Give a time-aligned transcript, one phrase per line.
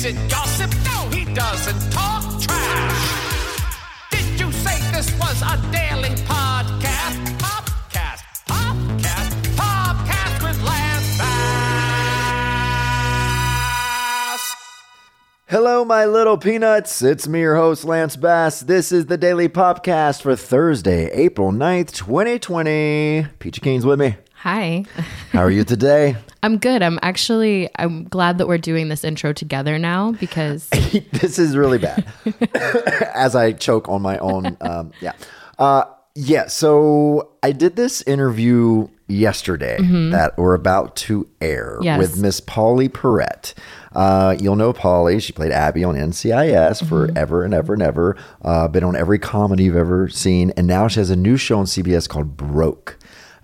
[0.00, 0.70] Is it gossip?
[0.86, 3.60] No, he doesn't talk trash.
[4.10, 7.18] Did you say this was a daily podcast?
[7.36, 11.30] Podcast, podcast, podcast with Lance Bass.
[15.48, 17.02] Hello, my little peanuts.
[17.02, 18.60] It's me, your host, Lance Bass.
[18.60, 23.26] This is the Daily Popcast for Thursday, April 9th, 2020.
[23.38, 24.16] Peachy Keen's with me.
[24.40, 24.84] Hi.
[25.32, 26.16] How are you today?
[26.42, 26.82] I'm good.
[26.82, 30.68] I'm actually I'm glad that we're doing this intro together now because
[31.12, 32.06] this is really bad.
[33.14, 34.56] As I choke on my own.
[34.62, 35.12] Um, yeah.
[35.58, 35.84] Uh,
[36.14, 36.46] yeah.
[36.46, 39.76] So I did this interview yesterday
[40.10, 41.84] that we're about to air Mm-hmm.
[41.84, 41.98] Yes.
[41.98, 43.52] with Miss Pauley Perrette.
[43.92, 45.20] Uh, you'll know Pauley.
[45.20, 46.86] She played Abby on NCIS Mm-hmm.
[46.88, 48.16] forever and ever and ever.
[48.40, 50.50] Uh, been on every comedy you've ever seen.
[50.56, 52.96] And now she has a new show on CBS called Broke.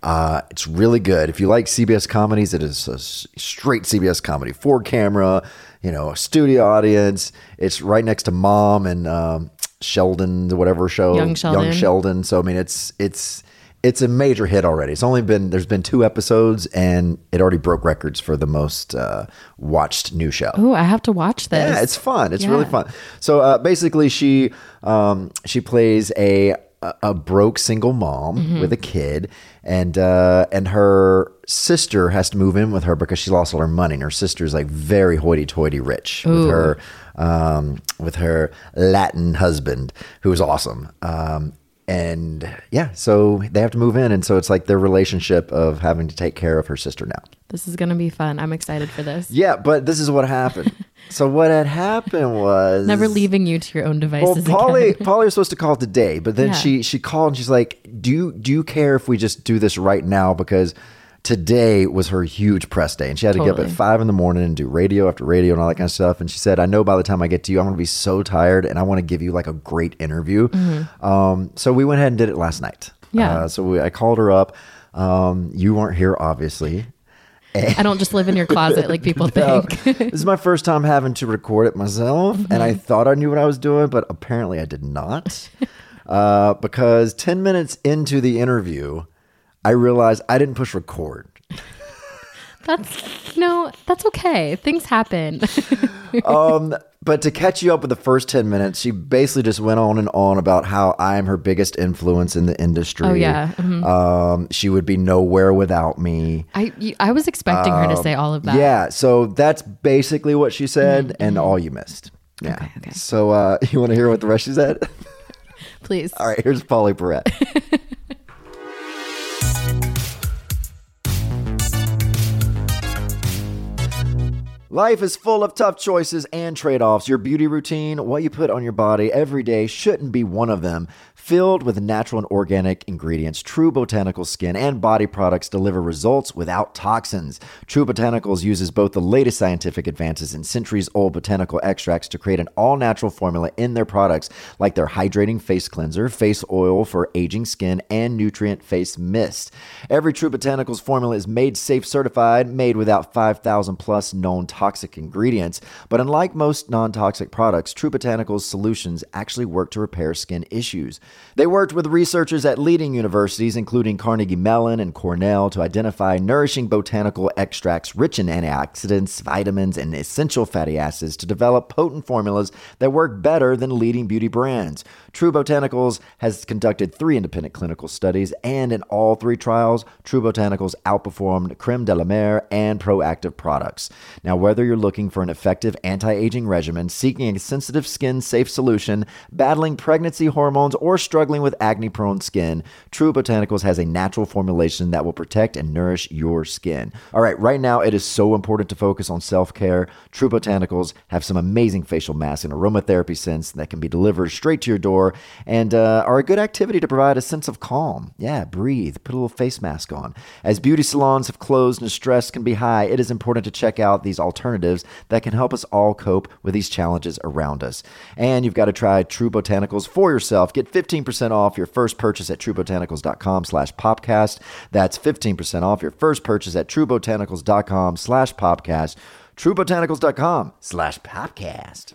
[0.07, 1.29] Uh, it's really good.
[1.29, 5.43] If you like CBS comedies, it is a straight CBS comedy, four camera,
[5.83, 7.33] you know, a studio audience.
[7.59, 11.65] It's right next to Mom and um, Sheldon, whatever show, Young Sheldon.
[11.65, 12.23] Young Sheldon.
[12.23, 13.43] So I mean, it's it's
[13.83, 14.93] it's a major hit already.
[14.93, 18.95] It's only been there's been two episodes, and it already broke records for the most
[18.95, 19.27] uh,
[19.59, 20.53] watched new show.
[20.55, 21.75] oh, I have to watch this.
[21.75, 22.33] Yeah, it's fun.
[22.33, 22.89] It's really fun.
[23.19, 24.53] So uh, basically, she
[24.85, 28.61] um, she plays a a- a broke single mom Mm-hmm.
[28.61, 29.29] with a kid,
[29.65, 33.61] and uh, and her sister has to move in with her because she lost all
[33.61, 33.95] her money.
[33.95, 36.79] And her sister's like very hoity-toity rich with her
[37.17, 40.91] um, with her Latin husband, who is awesome.
[41.03, 41.53] Um,
[41.89, 45.81] and yeah, so they have to move in, and so it's like their relationship of
[45.81, 47.23] having to take care of her sister now.
[47.49, 48.41] This is going to be fun.
[48.41, 49.31] I'm excited for this.
[49.31, 50.73] Yeah, but this is what happened.
[51.11, 54.49] so what had happened was Never leaving you to your own devices.
[54.49, 54.95] Well, Pauley.
[54.99, 56.55] Pauley was supposed to call today, but then Yeah.
[56.55, 59.61] she she called and she's like, "Do you do you care if we just do
[59.61, 60.75] this right now?" Because
[61.27, 64.07] today was her huge press day, and she had to get up at five in
[64.07, 66.21] the morning and do radio after radio and all that kind of stuff.
[66.21, 67.79] And she said, "I know by the time I get to you, I'm going to
[67.79, 70.49] be so tired, and I want to give you like a great interview."
[71.03, 72.91] Um, so we went ahead and did it last night.
[73.07, 73.19] Mm-hmm.
[73.19, 73.39] Yeah.
[73.41, 74.57] Uh, so we, I called her up.
[74.95, 76.87] Um, you weren't here, obviously.
[77.55, 79.99] I don't just live in your closet like people No, think.
[79.99, 82.81] this is my first time having to record it myself, and I Mm-hmm.
[82.81, 85.49] thought I knew what I was doing, but apparently I did not.
[86.07, 89.05] uh, because 10 minutes into the interview,
[89.67, 91.27] I realized I didn't push record.
[92.65, 94.57] That's no, that's okay.
[94.57, 95.41] Things happen.
[96.25, 99.79] Um, but to catch you up with the first 10 minutes, she basically just went
[99.79, 103.07] on and on about how I am her biggest influence in the industry.
[103.07, 103.53] Oh, yeah.
[103.59, 103.85] Mhm.
[103.85, 106.47] Um, she would be nowhere without me.
[106.55, 108.55] I you- I was expecting her to say all of that.
[108.55, 112.13] Um, Yeah, so that's basically what she said, and all you missed.
[112.41, 112.53] Yeah.
[112.55, 112.65] Mm-hmm.
[112.65, 112.91] Okay, okay.
[112.93, 114.79] So uh, you want to hear what the rest she said?
[115.83, 116.15] Please.
[116.15, 117.31] All right, here's Pauley Perrette.
[124.77, 127.09] Life is full of tough choices and trade offs.
[127.09, 130.61] Your beauty routine, what you put on your body every day, shouldn't be one of
[130.61, 130.87] them.
[131.17, 136.73] Filled with natural and organic ingredients, True Botanical skin and body products deliver results without
[136.73, 137.41] toxins.
[137.67, 142.39] True Botanicals uses both the latest scientific advances and centuries old botanical extracts to create
[142.39, 144.29] an all natural formula in their products,
[144.61, 149.53] like their hydrating face cleanser, face oil for aging skin, and nutrient face mist.
[149.91, 155.61] Every True Botanicals formula is made safe certified, made without 5,000 plus known toxic ingredients.
[155.89, 161.01] But unlike most non toxic products, True Botanicals solutions actually work to repair skin issues.
[161.37, 166.67] They worked with researchers at leading universities, including Carnegie Mellon and Cornell, to identify nourishing
[166.67, 172.93] botanical extracts rich in antioxidants, vitamins, and essential fatty acids to develop potent formulas that
[172.93, 174.83] work better than leading beauty brands.
[175.13, 180.75] True Botanicals has conducted three independent clinical studies, and in all three trials, True Botanicals
[180.87, 183.91] outperformed Creme de la Mer and Proactiv products.
[184.25, 188.49] Now, whether you're looking for an effective anti aging regimen, seeking a sensitive skin safe
[188.49, 194.27] solution, battling pregnancy hormones, or struggling with acne prone skin, True Botanicals has a natural
[194.27, 196.93] formulation that will protect and nourish your skin.
[197.13, 199.89] All right, right now it is so important to focus on self care.
[200.11, 204.61] True Botanicals have some amazing facial masks and aromatherapy scents that can be delivered straight
[204.63, 205.15] to your door
[205.47, 208.13] and uh, are a good activity to provide a sense of calm.
[208.19, 210.15] Yeah, breathe, put a little face mask on.
[210.43, 213.79] As beauty salons have closed and stress can be high, it is important to check
[213.79, 217.83] out these alternatives that can help us all cope with these challenges around us.
[218.17, 220.53] And you've got to try True Botanicals for yourself.
[220.53, 220.86] Get 15%
[221.31, 224.39] off your first purchase at truebotanicals.com slash popcast.
[224.71, 228.97] That's 15% off your first purchase at truebotanicals.com slash popcast.
[229.37, 231.95] truebotanicals.com slash popcast.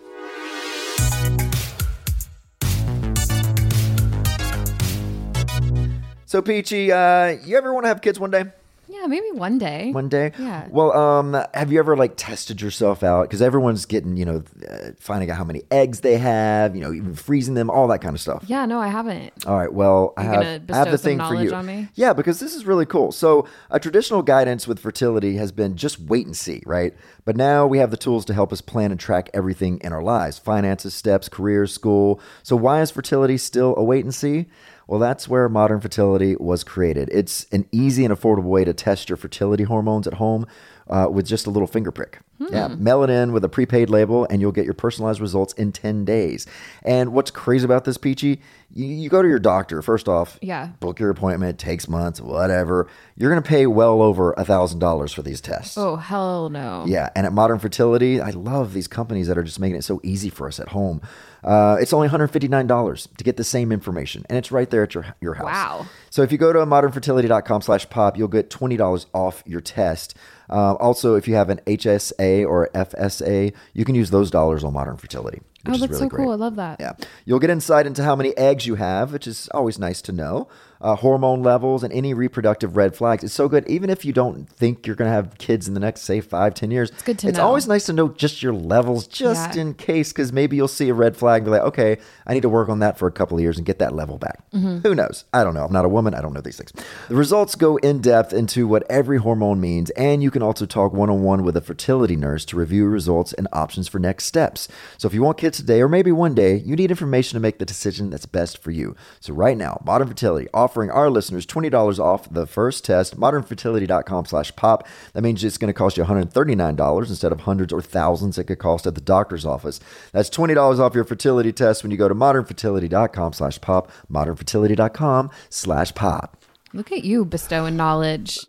[6.26, 8.46] So, Peachy, uh, you ever want to have kids one day?
[8.92, 9.92] Yeah, maybe one day.
[9.92, 10.34] one day.
[10.38, 10.68] Yeah.
[10.70, 13.24] Well, um, have you ever like tested yourself out?
[13.24, 16.92] Because everyone's getting, you know, uh, finding out how many eggs they have, you know,
[16.92, 18.44] even freezing them, all that kind of stuff.
[18.48, 19.32] yeah, no, I haven't.
[19.46, 19.72] All right.
[19.72, 21.54] Well, I have, I have the some thing for you.
[21.54, 21.88] on me?
[21.96, 23.12] Yeah, because this is really cool.
[23.12, 26.94] So, a traditional guidance with fertility has been just wait and see, right?
[27.24, 30.04] But now we have the tools to help us plan and track everything in our
[30.04, 32.20] lives finances, steps, careers, school.
[32.44, 34.48] So, why is fertility still a wait and see?
[34.92, 37.08] Well, that's where modern fertility was created.
[37.14, 40.46] It's an easy and affordable way to test your fertility hormones at home
[40.92, 42.20] uh, with just a little finger prick.
[42.50, 45.72] Yeah, mail it in with a prepaid label, and you'll get your personalized results in
[45.72, 46.48] 10 days.
[46.84, 48.42] And what's crazy about this, Peachy?
[48.74, 50.70] You, you go to your doctor, first off, Yeah.
[50.80, 52.88] book your appointment, takes months, whatever.
[53.16, 55.78] You're going to pay well over a $1,000 for these tests.
[55.78, 56.86] Oh, hell no.
[56.88, 60.00] Yeah, and at Modern Fertility, I love these companies that are just making it so
[60.04, 61.00] easy for us at home.
[61.44, 65.06] Uh, it's only $159 to get the same information, and it's right there at your
[65.22, 65.46] your house.
[65.46, 65.86] Wow.
[66.12, 70.14] So if you go to modernfertility.com slash pop, you'll get $20 off your test.
[70.50, 74.74] Uh, also, if you have an HSA or FSA, you can use those dollars on
[74.74, 76.24] Modern Fertility, which Oh, is that's really so great.
[76.26, 76.34] cool.
[76.34, 76.82] I love that.
[76.82, 76.94] Yeah.
[77.24, 80.50] You'll get insight into how many eggs you have, which is always nice to know,
[80.82, 83.24] uh, hormone levels, and any reproductive red flags.
[83.24, 83.68] It's so good.
[83.68, 86.54] Even if you don't think you're going to have kids in the next, say, five,
[86.54, 87.46] ten years, it's good to It's know.
[87.46, 89.62] always nice to know just your levels, just Yeah.
[89.62, 92.42] in case, because maybe you'll see a red flag and be like, okay, I need
[92.42, 94.40] to work on that for a couple of years and get that level back.
[94.54, 94.80] Mm-hmm.
[94.80, 95.26] Who knows?
[95.34, 95.66] I don't know.
[95.66, 96.14] I'm not a woman.
[96.14, 96.72] I don't know these things.
[97.10, 100.94] The results go in depth into what every hormone means, and you can also talk
[100.94, 104.68] one on one with a fertility nurse to review results and options for next steps.
[104.98, 107.60] So if you want kids today or maybe one day, you need information to make
[107.60, 108.96] the decision that's best for you.
[109.20, 114.56] So right now, Modern Fertility offering our listeners $20 off the first test, modernfertility.com slash
[114.56, 114.88] pop.
[115.12, 118.60] That means it's going to cost you $139 instead of hundreds or thousands it could
[118.60, 119.82] cost at the doctor's office.
[120.14, 125.94] That's $20 off your fertility test when you go to modernfertility.com slash pop, modernfertility.com slash
[125.94, 126.38] pop.
[126.72, 128.40] Look at you bestowing knowledge.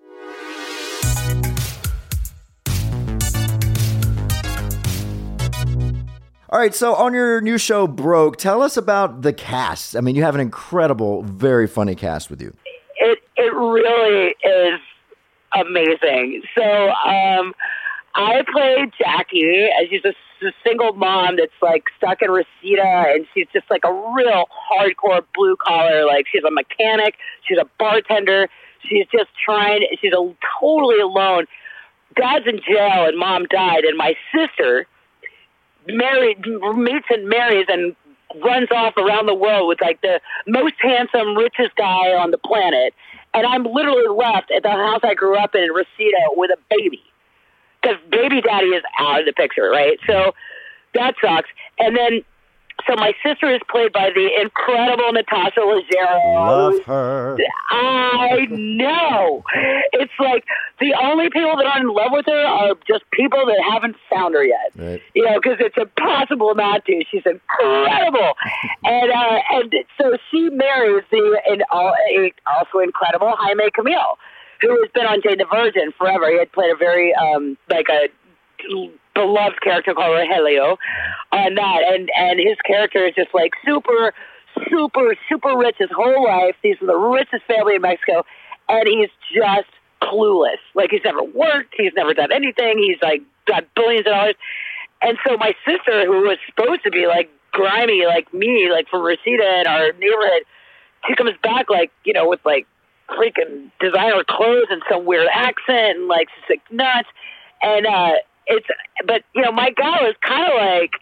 [6.53, 9.97] All right, so on your new show, Broke, tell us about the cast.
[9.97, 12.55] I mean, you have an incredible, very funny cast with you.
[12.99, 14.79] it it really is
[15.59, 16.43] amazing.
[16.55, 17.55] So um,
[18.15, 20.13] I play Jackie, and she's a
[20.63, 25.57] single mom that's like stuck in Reseda, and she's just like a real hardcore blue
[25.57, 26.05] collar.
[26.05, 27.15] Like she's a mechanic,
[27.49, 28.51] she's a bartender,
[28.87, 29.87] she's just trying.
[30.03, 31.47] She's a, totally alone.
[32.15, 34.87] Dad's in jail, and mom died, and my sister
[35.87, 37.95] married meets and marries and
[38.43, 42.95] runs off around the world with like the most handsome, richest guy on the planet.
[43.35, 46.59] And I'm literally left at the house I grew up in in Reseda with a
[46.71, 47.03] baby.
[47.81, 49.99] Because baby daddy is out of the picture, right?
[50.07, 50.35] So
[50.95, 51.49] that sucks.
[51.79, 52.23] And then,
[52.87, 56.35] so my sister is played by the incredible Natasha Leggero.
[56.35, 57.39] Love her.
[57.71, 59.45] I know.
[59.93, 60.45] It's like
[60.81, 64.35] the only people that are in love with her are just people that haven't found
[64.35, 64.73] her yet.
[64.77, 65.03] Right.
[65.15, 67.05] You know, because it's impossible not to.
[67.11, 68.35] She's incredible,
[68.85, 74.17] and uh, and so she marries the and also incredible Jaime Camil,
[74.61, 76.31] who has been on Jane the Virgin forever.
[76.31, 78.09] He had played a very um like a
[79.15, 80.77] beloved character called Rogelio
[81.33, 84.13] on that, and and his character is just like super,
[84.69, 86.57] super, super rich his whole life.
[86.63, 88.25] He's from the richest family in Mexico,
[88.69, 89.69] and he's just
[90.03, 90.61] clueless.
[90.75, 92.79] Like he's never worked, he's never done anything.
[92.79, 94.35] He's like got billions of dollars,
[95.01, 99.03] and so my sister, who was supposed to be like grimy like me, like from
[99.03, 100.45] Reseda in our neighborhood,
[101.07, 102.67] she comes back like you know with like
[103.11, 107.09] freaking designer clothes and some weird accent and like she's like nuts
[107.63, 108.13] and uh
[108.57, 108.67] it's
[109.07, 110.93] but you know my gal is kind of like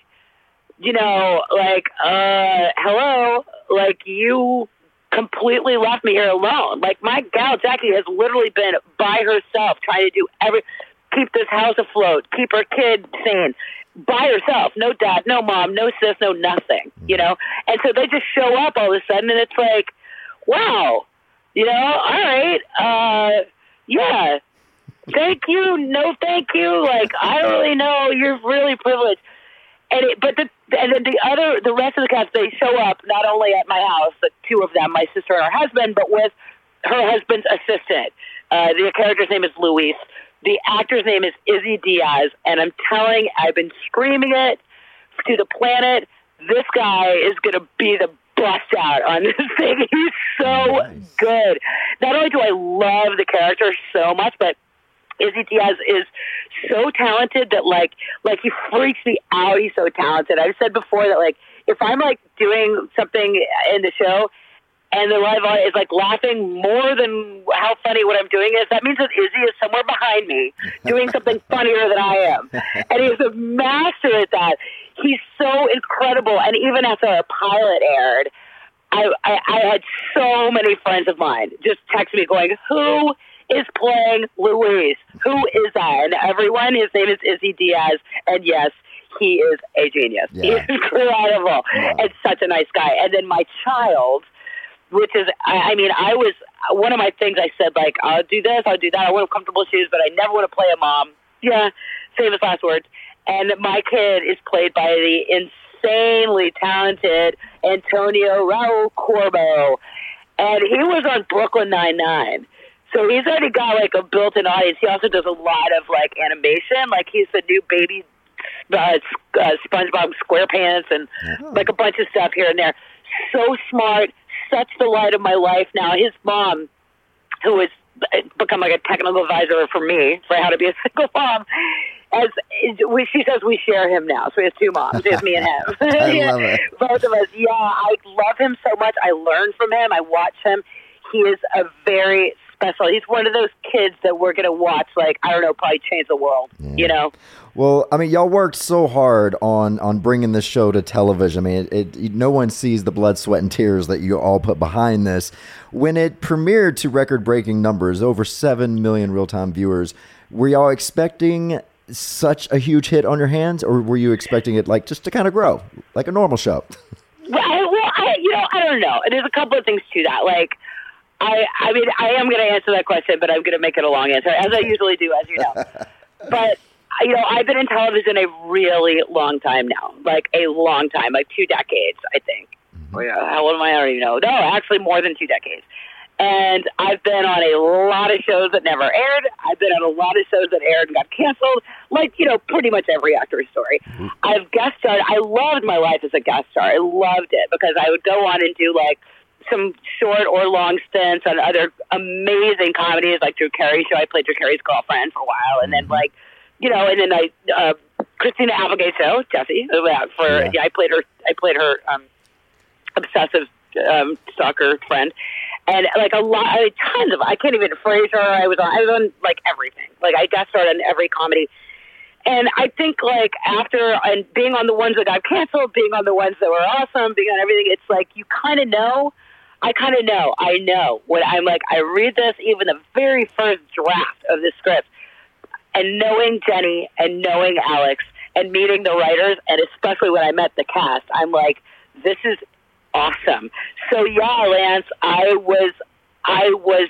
[0.79, 4.69] you know like uh hello like you
[5.13, 6.81] completely left me here alone.
[6.81, 10.63] Like my gal jackie has literally been by herself trying to do every
[11.13, 13.55] keep this house afloat keep her kid sane
[13.97, 14.73] by herself.
[14.77, 17.37] No dad no mom no sis no nothing you know?
[17.67, 19.87] And so they just show up all of a sudden and it's like
[20.47, 21.07] wow
[21.55, 23.45] you know all right uh
[23.87, 24.39] yeah
[25.13, 26.85] thank you, no thank you.
[26.85, 29.21] Like I really know, you're really privileged.
[29.91, 30.49] And it, but the
[30.79, 33.67] and then the other the rest of the cast they show up not only at
[33.69, 36.33] my house, the two of them, my sister and her husband, but with
[36.85, 38.13] her husband's assistant.
[38.51, 39.97] Uh, the character's name is Luis.
[40.43, 44.59] The actor's name is Izzy Diaz, and I'm telling, I've been screaming it
[45.27, 46.09] to the planet.
[46.49, 49.87] This guy is going to be the bust out on this thing.
[49.91, 50.81] He's so
[51.19, 51.59] good.
[52.01, 54.57] Not only do I love the character so much, but
[55.21, 56.05] Izzy Diaz is
[56.69, 57.93] so talented that like
[58.25, 59.59] like he freaks me out.
[59.59, 60.39] He's so talented.
[60.39, 61.37] I've said before that like
[61.67, 64.29] if I'm like doing something in the show
[64.93, 68.67] and the live audience is like laughing more than how funny what I'm doing is.
[68.71, 70.53] That means that Izzy is somewhere behind me
[70.85, 74.57] doing something funnier than I am, and he's a master at that.
[75.01, 78.31] He's so incredible, and even after our pilot aired.
[78.93, 79.83] I, I, I had
[80.17, 83.15] so many friends of mine just text me going, "Who
[83.51, 84.97] is playing Luis?
[85.23, 88.71] Who is that?" And everyone, his name is Izzy Diaz, and yes,
[89.19, 90.29] he is a genius.
[90.33, 90.61] Yeah.
[90.61, 92.91] He's incredible and such a nice guy.
[93.03, 94.25] And then my child,
[94.91, 96.35] which is, I, I mean, I was
[96.71, 97.39] one of my things.
[97.41, 99.09] I said like, I'll do this, I'll do that.
[99.09, 101.11] I want comfortable shoes, but I never want to play a mom.
[101.43, 101.71] Yeah,
[102.17, 102.87] famous last words.
[103.27, 105.49] And my kid is played by the
[105.83, 109.79] insanely talented Antonio Raul Corbo,
[110.39, 112.47] and he was on Brooklyn Nine Nine.
[112.93, 114.79] So he's already got like a built-in audience.
[114.81, 116.89] He also does a lot of like animation.
[116.91, 118.05] Like he's the new baby
[118.73, 118.99] uh,
[119.41, 121.09] uh, SpongeBob SquarePants and
[121.55, 122.75] like a bunch of stuff here and there.
[123.33, 124.11] So smart,
[124.51, 125.69] such the light of my life.
[125.75, 126.69] Now his mom,
[127.45, 127.71] who has
[128.39, 131.45] become like a technical advisor for me for how to be a single mom,
[132.13, 132.29] as
[132.89, 134.27] we, she says we share him now.
[134.35, 135.05] So he has two moms.
[135.09, 135.77] Has me and him.
[135.81, 136.61] I Yeah, love it.
[136.79, 137.29] Both of us.
[137.37, 138.95] Yeah, I love him so much.
[139.03, 139.93] I learn from him.
[139.93, 140.63] I watch him.
[141.13, 142.89] He is a very special.
[142.89, 144.89] He's one of those kids that we're gonna watch.
[144.97, 146.51] Like I don't know, probably change the world.
[146.61, 147.13] You know.
[147.55, 151.45] Well, I mean, y'all worked so hard on on bringing this show to television.
[151.47, 154.39] I mean, it, it, no one sees the blood, sweat, and tears that you all
[154.39, 155.33] put behind this.
[155.73, 159.95] When it premiered to record-breaking numbers, over seven million real-time viewers,
[160.31, 164.69] were y'all expecting such a huge hit on your hands, or were you expecting it
[164.69, 165.61] like just to kind of grow,
[165.95, 166.65] like a normal show?
[167.31, 169.01] Well, I, well, I, you know, I don't know.
[169.09, 170.25] There's a couple of things to that.
[170.25, 170.51] Like,
[171.21, 173.77] I, I mean, I am going to answer that question, but I'm going to make
[173.77, 175.53] it a long answer, as I usually do, as you know.
[176.31, 176.59] but
[177.03, 181.13] you know, I've been in television a really long time now, like a long time,
[181.13, 182.49] like two decades, I think.
[182.77, 182.97] Mm-hmm.
[182.97, 183.71] Or, yeah, How old am I?
[183.71, 184.19] I don't even know.
[184.19, 185.63] No, actually, more than two decades.
[186.19, 187.57] And I've been on a
[187.89, 189.25] lot of shows that never aired.
[189.49, 191.63] I've been on a lot of shows that aired and got canceled.
[191.89, 193.81] Like, you know, pretty much every actor's story.
[193.89, 194.09] Mm-hmm.
[194.23, 195.01] I've guest starred.
[195.09, 196.65] I loved my life as a guest star.
[196.65, 198.99] I loved it because I would go on and do like
[199.51, 203.97] some short or long stints on other amazing comedies like Drew Carey show.
[203.97, 206.13] I played Drew Carey's girlfriend for a while, and then like,
[206.59, 207.75] you know, and then I uh,
[208.19, 209.67] Christina Applegate show, Jesse.
[209.73, 210.51] uh, For Yeah.
[210.53, 210.63] yeah.
[210.63, 211.03] I played her.
[211.27, 212.03] I played her um,
[212.97, 213.49] obsessive
[213.91, 215.13] um, stalker friend,
[215.67, 217.21] and like a lot, I mean, tons of.
[217.23, 218.21] I can't even phrase her.
[218.21, 218.67] I was on.
[218.67, 219.89] I was on like everything.
[220.03, 221.49] Like I guest starred on every comedy.
[222.27, 226.05] And I think like after and being on the ones that got canceled, being on
[226.05, 229.13] the ones that were awesome, being on everything, it's like you kind of know.
[229.63, 230.35] I kind of know.
[230.39, 234.53] I know when I'm like I read this, even the very first draft of the
[234.59, 234.89] script,
[235.75, 238.05] and knowing Jenny and knowing Alex
[238.37, 241.63] and meeting the writers, and especially when I met the cast, I'm like,
[242.05, 242.39] this is
[242.95, 243.51] awesome.
[243.93, 245.73] So yeah, Lance, I was,
[246.25, 246.89] I was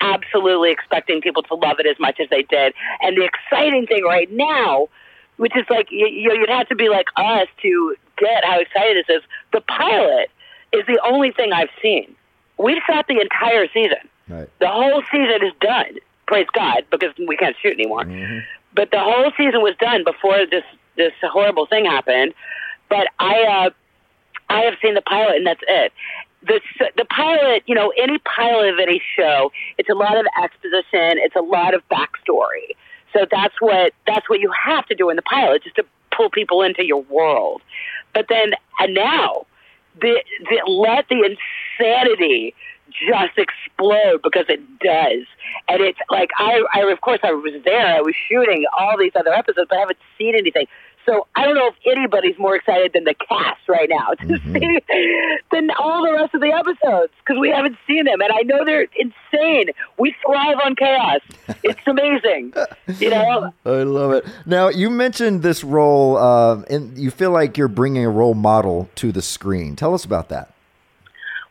[0.00, 2.74] absolutely expecting people to love it as much as they did.
[3.00, 4.88] And the exciting thing right now,
[5.36, 9.04] which is like you, you, you'd have to be like us to get how excited
[9.06, 9.22] this is.
[9.52, 10.30] The pilot
[10.74, 12.14] is the only thing I've seen.
[12.58, 14.08] We've shot the entire season.
[14.28, 14.48] Right.
[14.60, 15.98] The whole season is done.
[16.26, 18.04] Praise God, because we can't shoot anymore.
[18.74, 20.64] But the whole season was done before this
[20.96, 22.34] this horrible thing happened.
[22.88, 23.70] But I uh,
[24.48, 25.92] I have seen the pilot, and that's it.
[26.46, 26.60] The
[26.96, 31.36] the pilot, you know, any pilot of any show, it's a lot of exposition, it's
[31.36, 32.76] a lot of backstory.
[33.12, 35.84] So that's what that's what you have to do in the pilot, just to
[36.16, 37.62] pull people into your world.
[38.12, 39.46] But then and now,
[40.00, 41.36] the, the let the
[41.78, 42.54] insanity
[42.90, 45.26] just explode because it does.
[45.68, 47.86] And it's like I, I of course I was there.
[47.86, 50.66] I was shooting all these other episodes, but I haven't seen anything.
[51.06, 54.78] So I don't know if anybody's more excited than the cast right now to see
[55.52, 58.64] than all the rest of the episodes because we haven't seen them, and I know
[58.64, 59.70] they're insane.
[59.98, 61.20] We thrive on chaos.
[61.62, 62.52] It's amazing,
[62.98, 63.52] you know.
[63.64, 64.26] I love it.
[64.44, 68.88] Now you mentioned this role, uh, and you feel like you're bringing a role model
[68.96, 69.76] to the screen.
[69.76, 70.54] Tell us about that.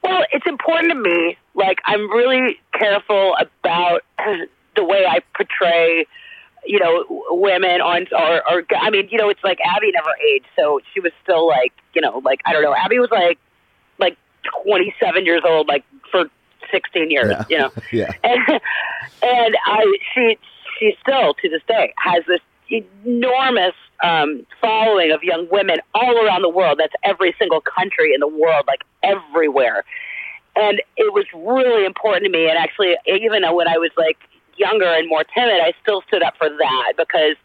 [0.03, 1.38] Well, it's important to me.
[1.55, 4.01] Like, I'm really careful about
[4.75, 6.05] the way I portray,
[6.65, 10.46] you know, women on, or, or, I mean, you know, it's like Abby never aged,
[10.55, 13.38] so she was still like, you know, like, I don't know, Abby was like,
[14.00, 14.17] like
[14.63, 16.25] 27 years old, like, for
[16.72, 17.43] 16 years, Yeah.
[17.50, 17.72] you know?
[17.91, 18.12] Yeah.
[18.24, 18.39] and
[19.22, 20.38] and I she
[20.79, 22.39] she still to this day has this
[23.05, 26.79] enormous um, following of young women all around the world.
[26.79, 29.84] That's every single country in the world, like everywhere.
[30.55, 32.48] And it was really important to me.
[32.50, 34.17] And actually, even when I was like
[34.57, 37.36] younger and more timid, I still stood up for that because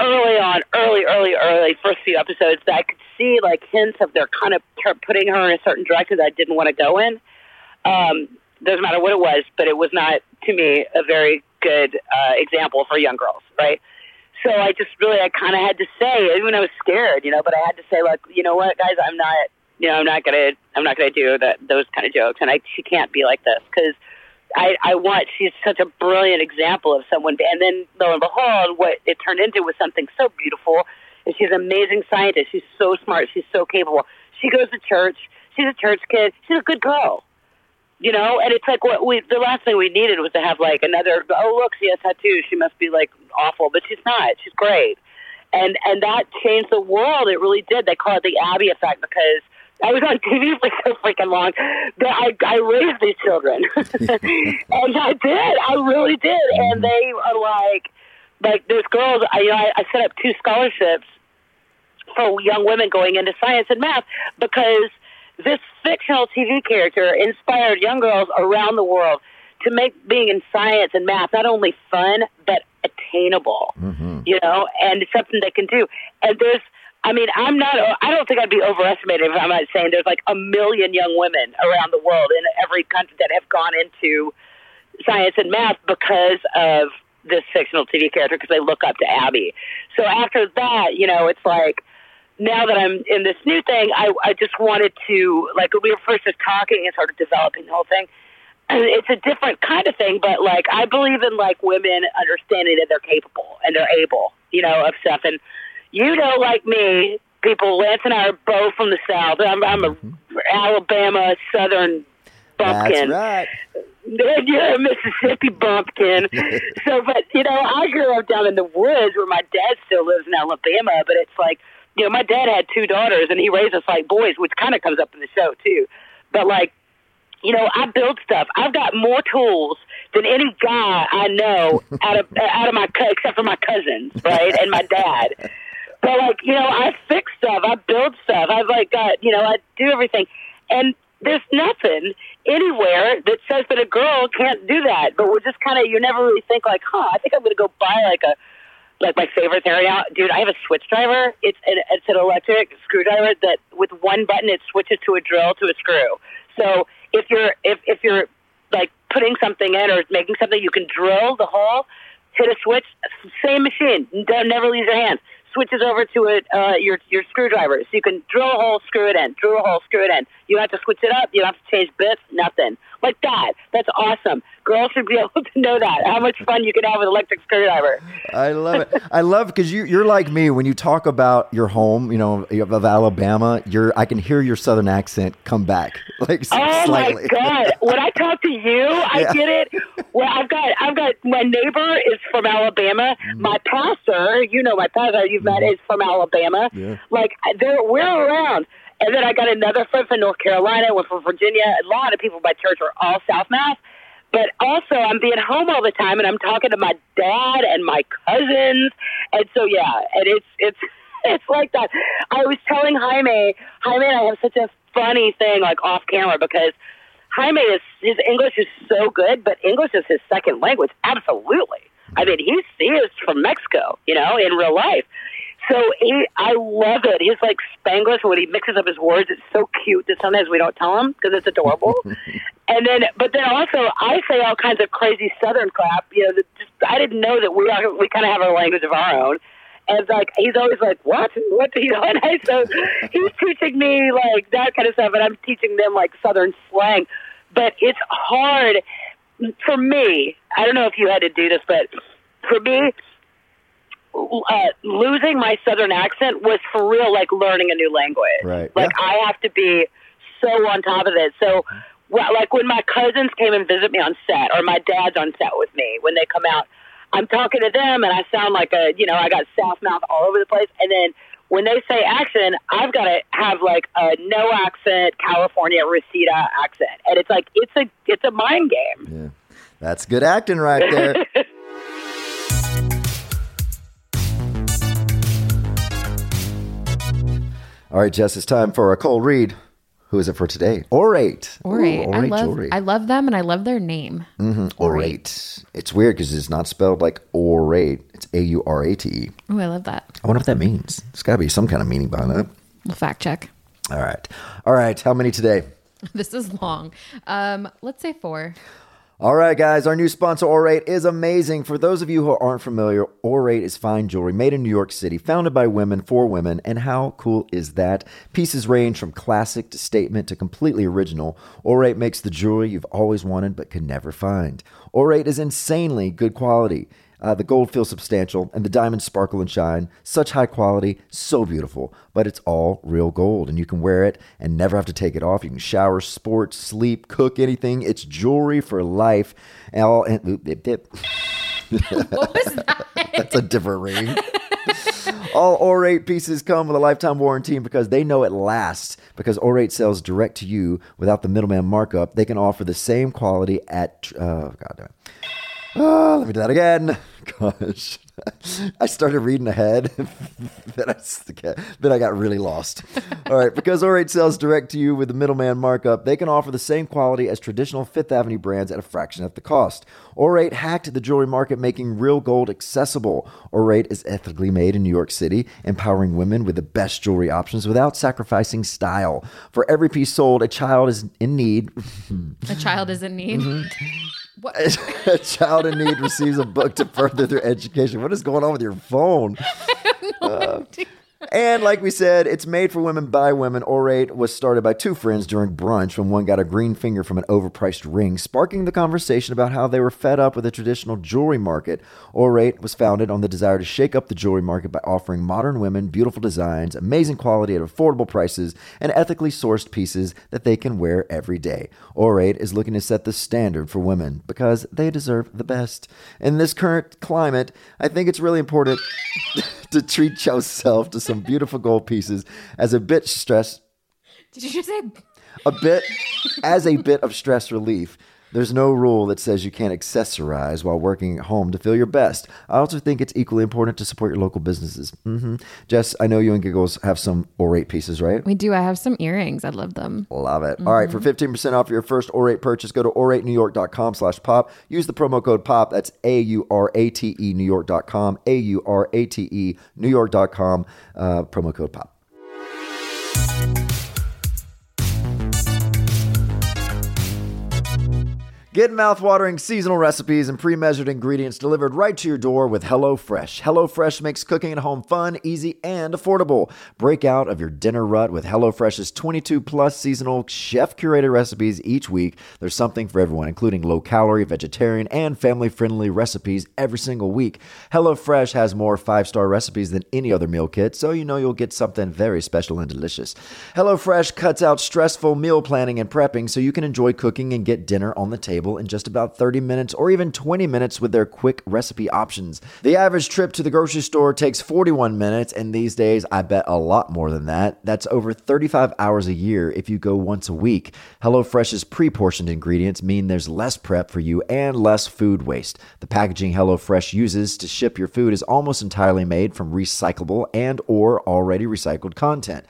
[0.00, 4.28] early on, early, early, early first few episodes I could see like hints of their
[4.28, 4.62] kind of
[5.06, 7.20] putting her in a certain direction that I didn't want to go in.
[7.84, 8.28] Um,
[8.62, 12.32] doesn't matter what it was, but it was not to me a very good uh,
[12.34, 13.80] example for young girls, right?
[14.42, 17.30] So I just really, I kind of had to say, even I was scared, you
[17.30, 19.94] know, but I had to say, like, you know what, guys, I'm not, you know,
[19.94, 22.82] I'm not gonna, I'm not gonna do that, those kind of jokes, and I, she
[22.82, 23.94] can't be like this because
[24.56, 28.78] I, I want, she's such a brilliant example of someone, and then lo and behold,
[28.78, 30.82] what it turned into was something so beautiful.
[31.26, 32.48] And she's an amazing scientist.
[32.52, 33.28] She's so smart.
[33.32, 34.06] She's so capable.
[34.40, 35.16] She goes to church.
[35.56, 36.32] She's a church kid.
[36.46, 37.24] She's a good girl
[38.00, 40.58] you know and it's like what we the last thing we needed was to have
[40.60, 44.32] like another oh look she has tattoos she must be like awful but she's not
[44.42, 44.98] she's great
[45.52, 49.00] and and that changed the world it really did they call it the abby effect
[49.00, 49.42] because
[49.84, 51.52] I was on TV for so freaking long
[51.98, 55.58] that I, I raised these children, and I did.
[55.68, 56.40] I really did.
[56.54, 57.90] And they are like,
[58.40, 59.22] like there's girls.
[59.30, 61.04] I, you know, I, I set up two scholarships
[62.16, 64.04] for young women going into science and math
[64.40, 64.90] because
[65.44, 69.20] this fictional TV character inspired young girls around the world
[69.64, 73.74] to make being in science and math not only fun but attainable.
[73.80, 74.20] Mm-hmm.
[74.24, 75.86] You know, and it's something they can do.
[76.22, 76.62] And there's,
[77.04, 77.74] I mean, I'm not.
[78.02, 81.14] I don't think I'd be overestimated if I'm not saying there's like a million young
[81.18, 84.32] women around the world in every country that have gone into
[85.04, 86.88] science and math because of
[87.24, 89.54] this fictional TV character because they look up to Abby.
[89.96, 91.84] So after that, you know, it's like
[92.38, 96.00] now that I'm in this new thing, I, I just wanted to, like, we were
[96.06, 98.06] first just talking and of developing the whole thing,
[98.70, 102.86] it's a different kind of thing, but, like, I believe in, like, women understanding that
[102.88, 105.20] they're capable and they're able, you know, of stuff.
[105.24, 105.38] And
[105.94, 109.38] you know, like me, people, Lance and I are both from the South.
[109.38, 109.96] I'm, I'm a
[110.52, 112.04] Alabama Southern
[112.58, 113.48] bumpkin That's right.
[114.04, 116.28] then you're a Mississippi bumpkin.
[116.84, 120.04] so, but you know, I grew up down in the woods where my dad still
[120.04, 121.04] lives in Alabama.
[121.06, 121.60] But it's like,
[121.96, 124.74] you know, my dad had two daughters and he raised us like boys, which kind
[124.74, 125.86] of comes up in the show too.
[126.32, 126.72] But like,
[127.44, 128.48] you know, I build stuff.
[128.56, 129.76] I've got more tools
[130.12, 134.58] than any guy I know out of out of my except for my cousins, right,
[134.60, 135.50] and my dad.
[136.04, 137.62] But like, you know, I fix stuff.
[137.64, 138.50] I build stuff.
[138.50, 140.26] I've like got, you know, I do everything.
[140.70, 142.12] And there's nothing
[142.46, 145.16] anywhere that says that a girl can't do that.
[145.16, 147.56] But we're just kind of, you never really think like, huh, I think I'm going
[147.56, 148.34] to go buy like a,
[149.00, 150.30] like my favorite now, dude.
[150.30, 151.34] I have a switch driver.
[151.42, 155.54] It's an, it's an electric screwdriver that with one button it switches to a drill
[155.54, 156.16] to a screw.
[156.56, 158.28] So if you're if if you're
[158.72, 161.86] like putting something in or making something, you can drill the hole,
[162.32, 162.84] hit a switch,
[163.44, 164.06] same machine.
[164.26, 165.20] Don't never leave your hands.
[165.54, 169.08] Switches over to it, uh, your your screwdriver, so you can drill a hole, screw
[169.08, 170.26] it in, drill a hole, screw it in.
[170.48, 171.30] You don't have to switch it up.
[171.32, 172.20] You don't have to change bits.
[172.32, 173.52] Nothing like that.
[173.72, 174.42] That's awesome.
[174.64, 176.02] Girls should be able to know that.
[176.06, 178.00] How much fun you can have with electric screwdriver.
[178.32, 179.02] I love it.
[179.12, 182.44] I love because you you're like me when you talk about your home, you know,
[182.44, 183.62] of Alabama.
[183.66, 187.22] You're I can hear your southern accent come back like Oh slightly.
[187.22, 187.72] my god!
[187.80, 189.32] When I talk to you, I Yeah.
[189.32, 189.82] get it.
[190.12, 191.14] Well, I've got, I've got.
[191.24, 193.16] My neighbor is from Alabama.
[193.28, 193.40] Mm-hmm.
[193.42, 196.70] My pastor, you know, my pastor you've met is from Alabama.
[196.72, 196.98] Yeah.
[197.10, 198.66] Like they're we're around.
[199.00, 201.64] And then I got another friend from North Carolina, one from Virginia.
[201.84, 203.76] A lot of people by church are all South Mass.
[204.34, 207.84] But also, I'm being home all the time, and I'm talking to my dad and
[207.84, 208.90] my cousins,
[209.32, 210.78] and so yeah, and it's it's
[211.24, 211.88] it's like that.
[212.32, 216.72] I was telling Jaime, Jaime I have such a funny thing like off camera because
[217.34, 220.90] Jaime is his English is so good, but English is his second language.
[221.04, 221.86] Absolutely.
[222.16, 225.04] I mean, he's he is from Mexico, you know, in real life.
[225.70, 227.20] So he, I love it.
[227.20, 229.30] He's like Spanglish when he mixes up his words.
[229.30, 231.94] It's so cute that sometimes we don't tell him because it's adorable.
[232.68, 236.06] and then, but then also I say all kinds of crazy Southern crap.
[236.12, 238.54] You know, that just I didn't know that we are we kind of have our
[238.54, 239.38] language of our own.
[239.86, 241.30] And it's like he's always like, "What?
[241.50, 242.64] What?" Do you know, and I, so
[243.12, 247.06] he's teaching me like that kind of stuff, and I'm teaching them like Southern slang.
[247.54, 248.76] But it's hard
[249.64, 250.36] for me.
[250.56, 251.88] I don't know if you had to do this, but
[252.48, 252.92] for me,
[254.14, 258.44] uh, losing my southern accent was for real like learning a new language.
[258.44, 258.74] Right.
[258.74, 259.86] Like I have to be
[260.40, 261.32] so on top of it.
[261.40, 261.64] So,
[262.08, 265.32] well, like when my cousins came and visit me on set, or my dad's on
[265.38, 266.68] set with me when they come out,
[267.12, 270.02] I'm talking to them and I sound like a you know I got south mouth
[270.08, 271.14] all over the place, and then.
[271.48, 276.98] When they say accent, I've got to have like a no accent California Reseda accent,
[277.06, 279.14] and it's like it's a it's a mind game.
[279.14, 279.56] Yeah.
[279.78, 281.26] That's good acting right there.
[287.94, 289.54] All right, Jess, it's time for a cold read.
[290.08, 290.82] Who is it for today?
[290.90, 291.62] Aurate.
[291.62, 292.08] Aurate.
[292.08, 292.68] Ooh, I love jewelry.
[292.72, 294.26] I love them and I love their name.
[294.40, 295.64] Aurate.
[295.72, 298.00] It's weird because it's not spelled like orate.
[298.12, 299.30] It's A U R A T E.
[299.48, 300.20] Oh, I love that.
[300.24, 301.04] I wonder what that means.
[301.12, 302.48] There's got to be some kind of meaning behind that.
[302.84, 303.48] We'll fact check.
[303.92, 304.26] All right.
[304.66, 305.00] All right.
[305.00, 305.62] How many today?
[306.14, 306.92] This is long.
[307.28, 308.54] Um, let's say four.
[309.20, 311.62] All right, guys, our new sponsor, Aurate, is amazing.
[311.62, 314.90] For those of you who aren't familiar, Aurate is fine jewelry made in New York
[314.90, 316.60] City, founded by women for women.
[316.64, 318.02] And how cool is that?
[318.32, 321.38] Pieces range from classic to statement to completely original.
[321.64, 324.64] Aurate makes the jewelry you've always wanted but could never find.
[324.92, 326.88] Aurate is insanely good quality.
[327.24, 329.88] Uh, the gold feels substantial and the diamonds sparkle and shine.
[330.02, 334.20] Such high quality, so beautiful, but it's all real gold and you can wear it
[334.38, 335.42] and never have to take it off.
[335.42, 337.80] You can shower, sports, sleep, cook, anything.
[337.80, 339.34] It's jewelry for life.
[339.72, 340.86] And all, and, oop, dip, dip.
[341.70, 342.86] What was that?
[343.16, 344.16] That's a different ring.
[345.34, 348.98] All Aurate pieces come with a lifetime warranty because they know it lasts.
[349.16, 353.10] Because Aurate sells direct to you without the middleman markup, they can offer the same
[353.10, 354.12] quality at.
[354.14, 354.92] Uh, God damn it.
[355.76, 356.96] Ah, let me do that again.
[357.40, 357.98] Gosh.
[358.80, 359.86] I started reading ahead,
[360.76, 362.84] then, I, then I got really lost.
[363.26, 366.52] All right, because Aurate sells direct to you with the middleman markup, they can offer
[366.52, 369.84] the same quality as traditional Fifth Avenue brands at a fraction of the cost.
[370.16, 373.28] Aurate hacked the jewelry market, making real gold accessible.
[373.52, 377.66] Aurate is ethically made in New York City, empowering women with the best jewelry options
[377.66, 379.24] without sacrificing style.
[379.50, 381.70] For every piece sold, a child is in need.
[382.48, 383.40] A child is in need.
[384.44, 385.06] What?
[385.06, 388.02] a child in need receives a book to further their education.
[388.02, 389.38] What is going on with your phone?
[390.20, 390.62] Uh,
[391.32, 393.62] and like we said, it's made for women by women.
[393.62, 397.18] Aurate was started by two friends during brunch when one got a green finger from
[397.18, 400.96] an overpriced ring, sparking the conversation about how they were fed up with the traditional
[400.96, 401.80] jewelry market.
[402.14, 405.60] Aurate was founded on the desire to shake up the jewelry market by offering modern
[405.60, 410.78] women beautiful designs, amazing quality at affordable prices, and ethically sourced pieces that they can
[410.78, 411.68] wear every day.
[411.96, 415.88] Aurate is looking to set the standard for women because they deserve the best.
[416.20, 418.80] In this current climate, I think it's really important
[419.74, 422.24] to treat yourself to some beautiful gold pieces
[422.58, 423.60] as a bit stress
[424.32, 424.80] Did you just say?
[425.46, 425.82] a bit
[426.42, 427.98] as a bit of stress relief.
[428.34, 431.86] There's no rule that says you can't accessorize while working at home to feel your
[431.86, 432.26] best.
[432.48, 434.90] I also think it's equally important to support your local businesses.
[435.04, 435.36] hmm
[435.68, 438.24] Jess, I know you and Giggles have some Aurate pieces, right?
[438.24, 438.52] We do.
[438.52, 439.44] I have some earrings.
[439.44, 440.08] I love them.
[440.10, 440.58] Love it.
[440.66, 444.50] All right, for 15% off your first Aurate purchase, go to auratenewyork.com slash pop.
[444.68, 445.70] Use the promo code POP.
[445.70, 450.66] That's A-U-R-A-T-E New York.com, A-U-R-A-T-E New York.com,
[450.96, 451.93] uh, promo code POP.
[458.54, 463.40] Get mouth-watering seasonal recipes and pre-measured ingredients delivered right to your door with HelloFresh.
[463.40, 466.52] HelloFresh makes cooking at home fun, easy, and affordable.
[466.78, 472.16] Break out of your dinner rut with HelloFresh's 22 plus seasonal chef-curated recipes each week.
[472.38, 477.40] There's something for everyone, including low-calorie, vegetarian, and family-friendly recipes every single week.
[477.72, 481.52] HelloFresh has more five-star recipes than any other meal kit, so you know you'll get
[481.52, 483.16] something very special and delicious.
[483.56, 487.66] HelloFresh cuts out stressful meal planning and prepping so you can enjoy cooking and get
[487.66, 491.06] dinner on the table in just about 30 minutes or even 20 minutes with their
[491.06, 492.40] quick recipe options.
[492.62, 496.44] The average trip to the grocery store takes 41 minutes, and these days I bet
[496.46, 497.64] a lot more than that.
[497.64, 500.74] That's over 35 hours a year if you go once a week.
[501.02, 505.58] HelloFresh's pre portioned ingredients mean there's less prep for you and less food waste.
[505.80, 510.60] The packaging HelloFresh uses to ship your food is almost entirely made from recyclable and
[510.66, 512.44] or already recycled content.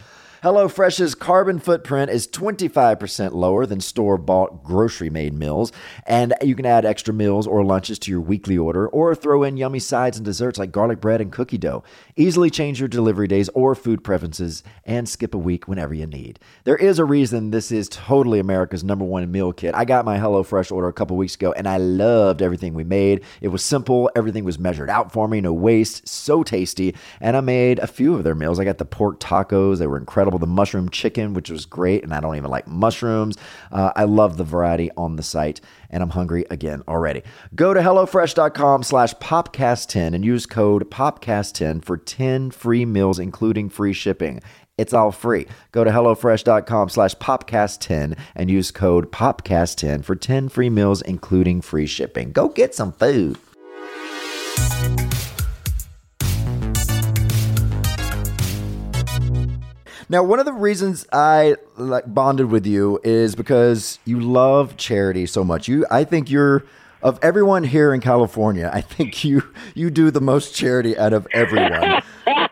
[0.44, 5.72] HelloFresh's carbon footprint is 25% lower than store bought grocery made meals,
[6.04, 9.56] and you can add extra meals or lunches to your weekly order or throw in
[9.56, 11.82] yummy sides and desserts like garlic bread and cookie dough.
[12.14, 16.38] Easily change your delivery days or food preferences and skip a week whenever you need.
[16.64, 19.74] There is a reason this is totally America's number one meal kit.
[19.74, 23.22] I got my HelloFresh order a couple weeks ago and I loved everything we made.
[23.40, 26.94] It was simple, everything was measured out for me, no waste, so tasty.
[27.18, 28.60] And I made a few of their meals.
[28.60, 30.33] I got the pork tacos, they were incredible.
[30.38, 33.36] The mushroom chicken, which was great, and I don't even like mushrooms.
[33.70, 37.22] Uh, I love the variety on the site, and I'm hungry again already.
[37.54, 43.92] Go to HelloFresh.com slash Popcast10 and use code Popcast10 for 10 free meals, including free
[43.92, 44.40] shipping.
[44.76, 45.46] It's all free.
[45.72, 51.86] Go to HelloFresh.com slash Popcast10 and use code Popcast10 for 10 free meals, including free
[51.86, 52.32] shipping.
[52.32, 53.38] Go get some food.
[60.08, 65.26] Now, one of the reasons I like bonded with you is because you love charity
[65.26, 65.68] so much.
[65.68, 66.64] You, I think you're
[67.02, 68.70] of everyone here in California.
[68.72, 69.42] I think you
[69.74, 72.02] you do the most charity out of everyone.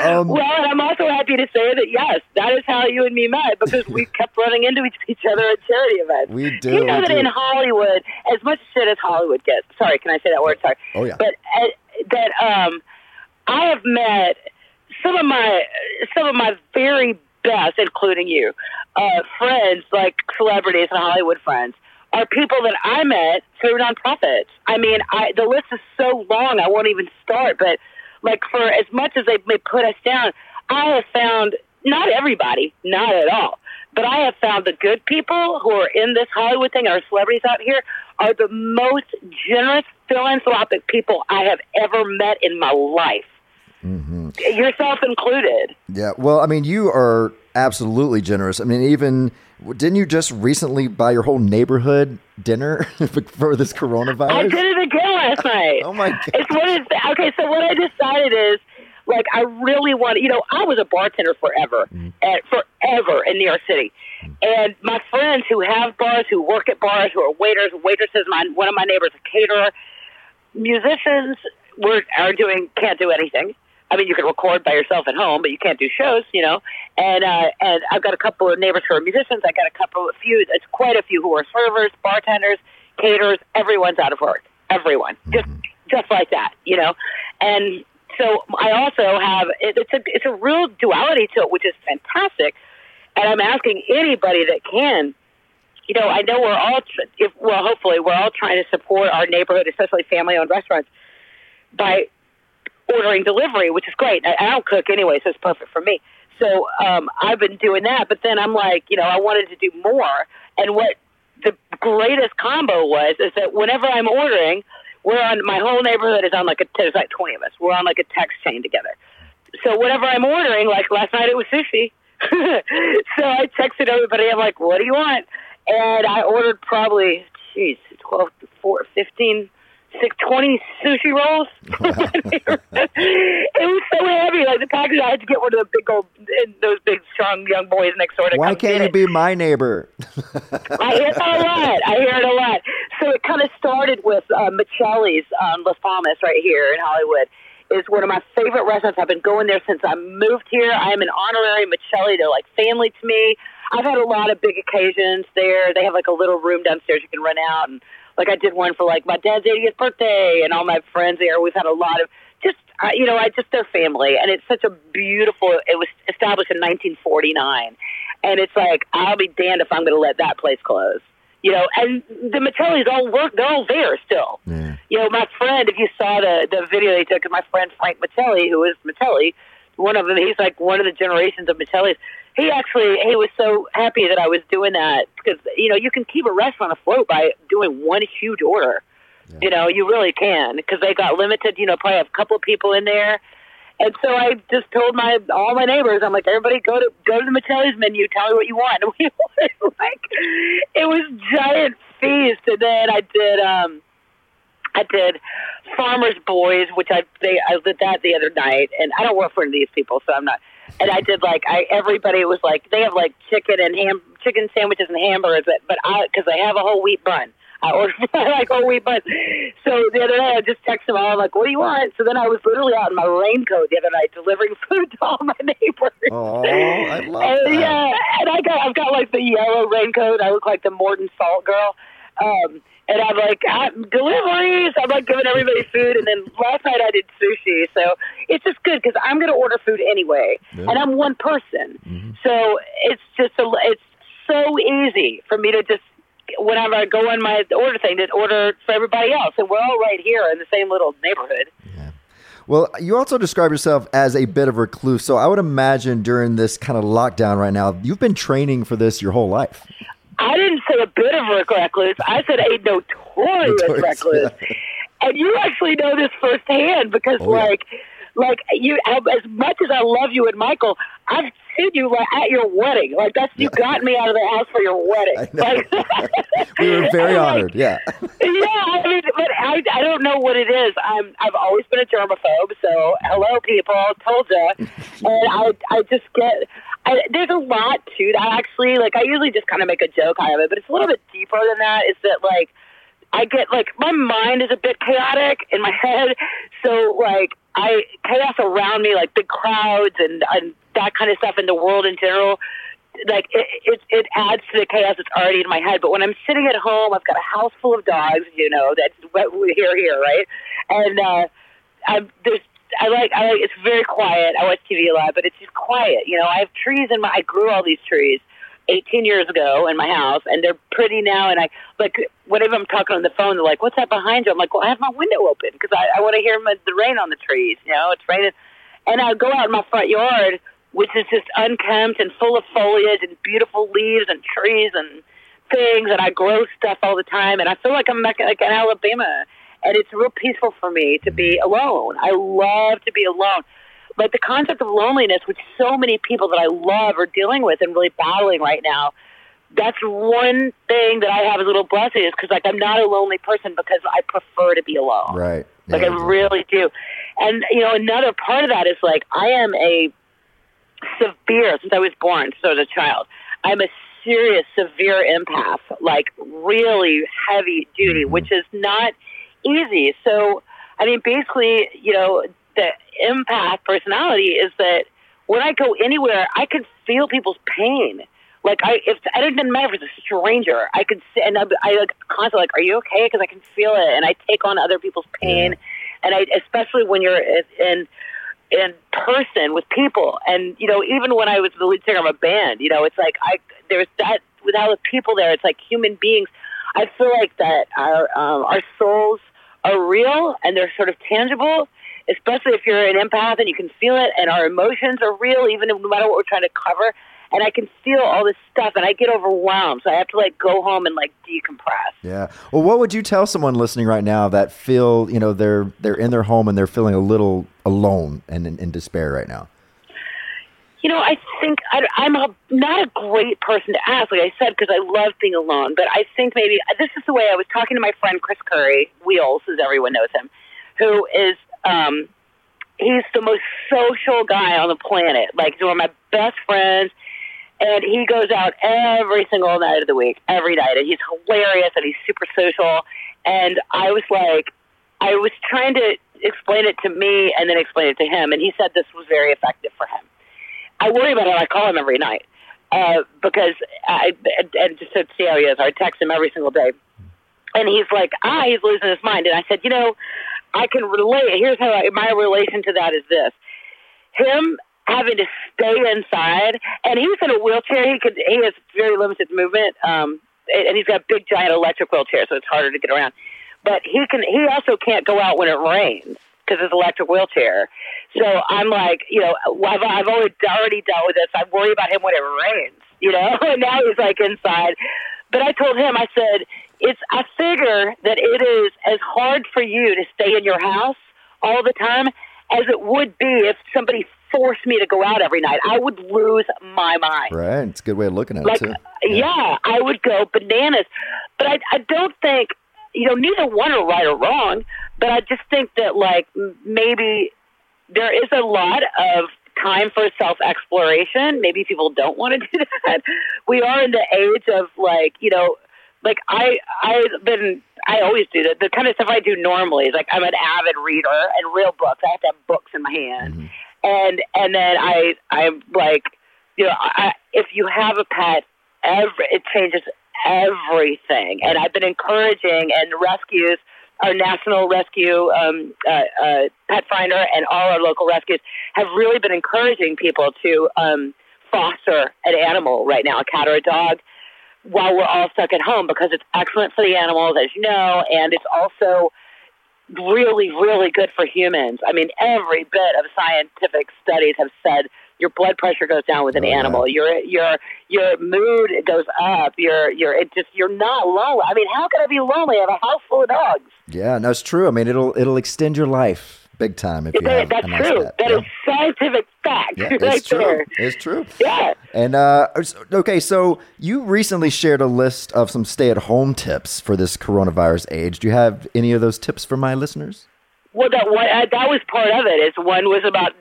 [0.00, 3.28] Um, well, I'm also happy to say that yes, that is how you and me
[3.28, 6.32] met because we kept running into each, other at charity events.
[6.32, 7.18] We do, You know we that do.
[7.18, 8.02] in Hollywood,
[8.34, 9.66] as much shit as Hollywood gets.
[9.76, 10.58] Sorry, can I say that word?
[10.62, 10.76] Sorry.
[10.94, 11.16] Oh, yeah.
[11.18, 11.66] But uh,
[12.12, 12.80] that um,
[13.46, 14.38] I have met
[15.02, 15.62] some of my
[16.16, 18.52] some of my very best, including you,
[18.96, 21.74] uh, friends like celebrities and Hollywood friends.
[22.12, 24.46] Are people that I met through nonprofits.
[24.66, 27.58] I mean, I, the list is so long, I won't even start.
[27.58, 27.78] But
[28.22, 30.32] like for as much as they may put us down,
[30.68, 33.58] I have found not everybody, not at all,
[33.94, 37.42] but I have found the good people who are in this Hollywood thing, our celebrities
[37.48, 37.82] out here,
[38.18, 39.06] are the most
[39.48, 43.24] generous, philanthropic people I have ever met in my life.
[43.84, 44.30] Mm-hmm.
[44.56, 45.74] Yourself included.
[45.88, 46.12] Yeah.
[46.18, 48.60] Well, I mean, you are absolutely generous.
[48.60, 49.32] I mean, even
[49.76, 52.84] didn't you just recently buy your whole neighborhood dinner
[53.26, 54.30] for this coronavirus?
[54.30, 55.82] I did it again last night.
[55.84, 56.20] Oh, my God.
[56.34, 57.32] It's what is okay.
[57.38, 58.60] So what I decided is
[59.06, 60.20] like I really want.
[60.20, 62.12] You know, I was a bartender forever, Mm.
[62.22, 63.92] and forever in New York City.
[64.22, 64.32] Mm-hmm.
[64.42, 68.24] And my friends who have bars, who work at bars, who are waiters, waitresses.
[68.28, 69.70] My one of my neighbors, a caterer,
[70.54, 71.36] musicians
[71.78, 73.54] were are doing can't do anything.
[73.90, 76.42] I mean, you can record by yourself at home, but you can't do shows, you
[76.42, 76.60] know.
[76.96, 79.42] And uh, and I've got a couple of neighbors who are musicians.
[79.44, 80.44] I got a couple of few.
[80.48, 82.58] It's quite a few who are servers, bartenders,
[82.98, 83.38] caterers.
[83.54, 84.44] Everyone's out of work.
[84.70, 85.48] Everyone, just
[85.88, 86.94] just like that, you know.
[87.40, 87.84] And
[88.16, 91.74] so I also have it, it's a it's a real duality to it, which is
[91.84, 92.54] fantastic.
[93.16, 95.14] And I'm asking anybody that can
[95.90, 96.82] you know, I know we're all,
[97.18, 100.88] if, well, hopefully we're all trying to support our neighborhood, especially family-owned restaurants,
[101.72, 102.06] by
[102.94, 104.24] ordering delivery, which is great.
[104.26, 106.00] I, I don't cook anyway, so it's perfect for me.
[106.38, 109.56] So um, I've been doing that, but then I'm like, you know, I wanted to
[109.56, 110.26] do more.
[110.56, 110.96] And what
[111.44, 114.62] the greatest combo was is that whenever I'm ordering,
[115.04, 117.50] we're on my whole neighborhood is on like a there's like 20 of us.
[117.60, 118.96] We're on like a text chain together.
[119.64, 121.92] So whenever I'm ordering, like last night it was sushi.
[122.30, 124.28] so I texted everybody.
[124.30, 125.26] I'm like, "What do you want?"
[125.66, 127.24] And I ordered probably,
[127.54, 128.28] geez, 12,
[128.60, 129.50] 4, 15,
[130.00, 131.48] 6, 20 sushi rolls.
[131.64, 132.60] it
[133.58, 134.44] was so heavy.
[134.46, 136.06] Like the package, I had to get one of the big old,
[136.62, 138.92] those big, strong young boys next door to Why can't you it.
[138.92, 139.88] be my neighbor?
[139.98, 141.80] I hear it a lot.
[141.86, 142.60] I hear it a lot.
[143.00, 147.28] So it kind of started with uh, Miceli's on Las Palmas right here in Hollywood.
[147.70, 148.98] Is one of my favorite restaurants.
[149.00, 150.72] I've been going there since I moved here.
[150.72, 152.18] I am an honorary Miceli.
[152.18, 153.36] They're like family to me.
[153.70, 155.72] I've had a lot of big occasions there.
[155.72, 157.80] They have like a little room downstairs you can rent out, and
[158.18, 161.40] like I did one for like my dad's 80th birthday, and all my friends there.
[161.40, 162.08] We've had a lot of
[162.42, 165.58] just uh, you know, I just their family, and it's such a beautiful.
[165.66, 167.76] It was established in 1949,
[168.24, 171.00] and it's like I'll be damned if I'm going to let that place close.
[171.42, 174.40] You know, and the Miceli's all work; they're all there still.
[174.46, 174.76] Yeah.
[174.88, 177.70] You know, my friend, if you saw the the video they took of my friend
[177.78, 179.34] Frank Miceli, who is Miceli,
[179.80, 181.96] one of them, he's like one of the generations of Miceli's.
[182.36, 185.90] He actually he was so happy that I was doing that because you know you
[185.90, 188.82] can keep a restaurant afloat by doing one huge order.
[189.40, 191.54] You know, you really can because they got limited.
[191.58, 193.20] You know, probably have a couple of people in there.
[193.80, 197.18] And so I just told my all my neighbors, I'm like, everybody go to go
[197.18, 198.82] to the Miceli's menu, tell me what you want.
[198.82, 199.10] And we
[199.78, 200.00] like,
[200.74, 202.42] it was giant feast.
[202.46, 203.82] And then I did, um,
[204.74, 205.20] I did
[205.76, 208.70] Farmer's Boys, which I they I did that the other night.
[208.78, 210.40] And I don't work for any of these people, so I'm not.
[210.78, 214.48] And I did like I everybody was like they have like chicken and ham chicken
[214.54, 217.32] sandwiches and hamburgers, but but I because I have a whole wheat bun.
[217.62, 219.00] I ordered like whole wheat bun.
[219.64, 221.92] So the other day I just texted them all I'm like, "What do you want?"
[221.98, 224.98] So then I was literally out in my raincoat the other night delivering food to
[225.02, 225.92] all my neighbors.
[226.10, 227.60] Oh, I love And, that.
[227.60, 230.22] yeah, and I got I've got like the yellow raincoat.
[230.22, 231.76] I look like the Morton Salt girl.
[232.22, 234.74] Um, and I'm like ah, deliveries.
[234.76, 235.96] I'm like giving everybody food.
[235.96, 237.94] And then last night I did sushi, so
[238.28, 241.78] it's just good because I'm going to order food anyway, and I'm one person.
[242.22, 243.82] So it's just a, it's
[244.26, 245.82] so easy for me to just
[246.38, 249.78] whenever I go on my order thing to order for everybody else, and we're all
[249.78, 251.50] right here in the same little neighborhood.
[251.76, 251.90] Yeah.
[252.46, 255.04] Well, you also describe yourself as a bit of a recluse.
[255.04, 258.76] So I would imagine during this kind of lockdown right now, you've been training for
[258.76, 259.66] this your whole life.
[260.40, 261.96] I didn't say a bit of a recluse.
[262.06, 264.30] I said a notorious Notorious, recluse.
[265.02, 267.44] And you actually know this firsthand because, Oh, yeah.
[267.44, 267.64] like,
[268.16, 270.76] like you, as much as I love you and Michael,
[271.08, 272.94] I've seen you like, at your wedding.
[272.96, 275.16] Like that's you got me out of the house for your wedding.
[275.18, 275.42] I know.
[275.42, 277.54] Like, We were very and, like, honored.
[277.54, 277.78] Yeah.
[278.02, 280.74] yeah, I mean, but I, I don't know what it is.
[280.84, 283.74] I'm I've always been a germaphobe, so hello, people,
[284.04, 284.50] told you.
[285.02, 286.46] And I I just get
[286.90, 288.76] I, there's a lot to that actually.
[288.78, 290.72] Like I usually just kind of make a joke out of it, but it's a
[290.72, 291.82] little bit deeper than that.
[291.88, 292.50] Is that like
[293.12, 296.16] I get like my mind is a bit chaotic in my head,
[296.64, 301.36] so like I chaos around me, like big crowds and, and that kind of stuff
[301.38, 302.38] in the world in general.
[303.08, 305.80] Like it, it, it adds to the chaos that's already in my head.
[305.80, 308.26] But when I'm sitting at home, I've got a house full of dogs.
[308.34, 310.26] You know, that's what we hear here, right?
[310.68, 311.28] And uh,
[311.86, 312.40] I'm there's
[312.80, 314.34] I like I like it's very quiet.
[314.40, 316.06] I watch TV a lot, but it's just quiet.
[316.06, 318.20] You know, I have trees in my I grew all these trees
[318.68, 321.30] 18 years ago in my house, and they're pretty now.
[321.30, 324.32] And I like whenever I'm talking on the phone, they're like, "What's that behind you?"
[324.32, 326.54] I'm like, "Well, I have my window open because I, I want to hear my,
[326.66, 327.58] the rain on the trees.
[327.64, 328.32] You know, it's raining."
[328.86, 330.40] And I go out in my front yard,
[330.72, 335.02] which is just unkempt and full of foliage and beautiful leaves and trees and
[335.50, 337.40] things, and I grow stuff all the time.
[337.40, 339.26] And I feel like I'm back like in Alabama
[339.64, 341.96] and it's real peaceful for me to be alone.
[342.00, 343.42] I love to be alone.
[343.96, 347.60] But the concept of loneliness, which so many people that I love are dealing with
[347.60, 348.92] and really battling right now,
[349.56, 352.80] that's one thing that I have as a little blessing is because like I'm not
[352.80, 355.14] a lonely person because I prefer to be alone.
[355.14, 355.46] Right.
[355.68, 356.70] Like Yeah, I really do.
[357.18, 359.92] And you know, another part of that is like I am a
[360.98, 363.06] severe since I was born, so I was a child.
[363.44, 363.68] I'm a
[364.04, 368.12] serious, severe empath, like really heavy duty, mm-hmm.
[368.12, 368.92] which is not
[369.44, 369.94] easy.
[370.04, 370.42] So,
[370.78, 372.24] I mean, basically, you know,
[372.56, 372.70] the
[373.04, 374.84] empath personality is that
[375.26, 378.02] when I go anywhere, I can feel people's pain.
[378.42, 381.44] Like I, if I didn't matter if it's a stranger, I could see, and I,
[381.62, 384.44] I like constantly like, "Are you okay?" Because I can feel it, and I take
[384.46, 385.56] on other people's pain,
[386.02, 387.86] and I, especially when you're in
[388.50, 392.06] in person with people, and you know, even when I was the lead singer of
[392.06, 393.36] a band, you know, it's like I
[393.68, 396.28] there's that without the people there, it's like human beings.
[396.74, 399.20] I feel like that our um, our souls
[399.64, 401.68] are real and they're sort of tangible,
[402.10, 405.48] especially if you're an empath and you can feel it, and our emotions are real,
[405.48, 406.94] even no matter what we're trying to cover.
[407.32, 410.16] And I can feel all this stuff, and I get overwhelmed, so I have to
[410.16, 411.92] like go home and like decompress.
[412.02, 412.26] Yeah.
[412.50, 415.94] Well, what would you tell someone listening right now that feel, you know, they're they're
[415.94, 419.46] in their home and they're feeling a little alone and in, in despair right now?
[420.82, 424.32] You know, I think I, I'm a, not a great person to ask, like I
[424.38, 425.74] said, because I love being alone.
[425.76, 428.38] But I think maybe this is the way I was talking to my friend Chris
[428.44, 430.30] Curry, Wheels, as everyone knows him,
[430.78, 432.08] who is um,
[432.78, 435.30] he's the most social guy on the planet.
[435.34, 436.90] Like he's one of my best friends,
[437.60, 441.72] and he goes out every single night of the week, every night, and he's hilarious
[441.76, 442.80] and he's super social.
[443.26, 444.52] And I was like,
[445.02, 448.40] I was trying to explain it to me and then explain it to him, and
[448.40, 450.04] he said this was very effective for him.
[450.80, 451.34] I worry about it.
[451.36, 452.24] I call him every night
[452.72, 453.54] uh, because
[453.86, 455.58] I and, and just to see how he is.
[455.58, 456.72] I text him every single day,
[457.54, 459.26] and he's like, ah, he's losing his mind.
[459.26, 459.94] And I said, you know,
[460.54, 461.24] I can relate.
[461.38, 463.32] Here's how I, my relation to that is this:
[464.12, 467.92] him having to stay inside, and he's in a wheelchair.
[467.92, 470.20] He could he has very limited movement, um,
[470.54, 473.12] and he's got a big giant electric wheelchair, so it's harder to get around.
[473.64, 474.22] But he can.
[474.22, 476.16] He also can't go out when it rains
[476.50, 477.68] because his electric wheelchair.
[478.16, 479.34] So I'm like, you know,
[479.66, 481.28] I've, I've always already dealt with this.
[481.34, 484.74] I worry about him when it rains, you know, and now he's like inside.
[485.32, 486.46] But I told him, I said,
[486.80, 490.96] it's, I figure that it is as hard for you to stay in your house
[491.42, 492.08] all the time
[492.52, 495.60] as it would be if somebody forced me to go out every night.
[495.68, 497.32] I would lose my mind.
[497.32, 497.68] Right.
[497.68, 498.74] It's a good way of looking at Like, it too.
[499.08, 500.86] yeah, I would go bananas.
[501.38, 502.50] But I, I don't think,
[502.94, 504.64] you know, neither one are right or wrong.
[505.00, 506.28] But I just think that, like,
[506.64, 507.30] maybe
[507.88, 509.24] there is a lot of
[509.62, 511.40] time for self exploration.
[511.40, 513.00] Maybe people don't want to do that.
[513.48, 515.56] We are in the age of, like, you know,
[516.02, 518.58] like I, I've been, I always do that.
[518.60, 521.74] The kind of stuff I do normally is like I'm an avid reader and real
[521.78, 522.00] books.
[522.04, 523.46] I have to have books in my hand, mm-hmm.
[523.84, 526.04] and and then I, I'm like,
[526.56, 528.44] you know, I, if you have a pet,
[528.82, 529.82] every it changes
[530.26, 531.40] everything.
[531.42, 533.58] And I've been encouraging and rescues.
[534.02, 538.40] Our national rescue um, uh, uh, Petfinder and all our local rescues
[538.74, 541.14] have really been encouraging people to um,
[541.50, 543.98] foster an animal right now, a cat or a dog,
[544.62, 548.04] while we're all stuck at home because it's excellent for the animals, as you know,
[548.10, 549.10] and it's also
[549.96, 551.80] really, really good for humans.
[551.86, 554.86] I mean, every bit of scientific studies have said
[555.20, 556.58] your blood pressure goes down with an Oh, yeah.
[556.58, 556.88] animal.
[556.88, 557.56] Your your
[557.88, 559.54] your mood goes up.
[559.58, 561.42] Your your it just you're not lonely.
[561.46, 562.56] I mean, how could I be lonely?
[562.56, 563.62] I have a house full of dogs.
[563.88, 564.66] Yeah, no, it's true.
[564.66, 568.02] I mean, it'll it'll extend your life big time if you have that's nice true.
[568.04, 568.14] pet.
[568.18, 568.36] That yeah.
[568.38, 570.38] is scientific fact Yeah, right it's true.
[570.38, 570.66] there.
[570.78, 571.24] It's true.
[571.40, 571.72] Yeah.
[571.94, 572.48] And uh,
[572.92, 578.18] okay, so you recently shared a list of some stay-at-home tips for this coronavirus age.
[578.18, 580.26] Do you have any of those tips for my listeners?
[580.74, 582.46] Well, that one, uh, that was part of it.
[582.46, 583.32] Is one was about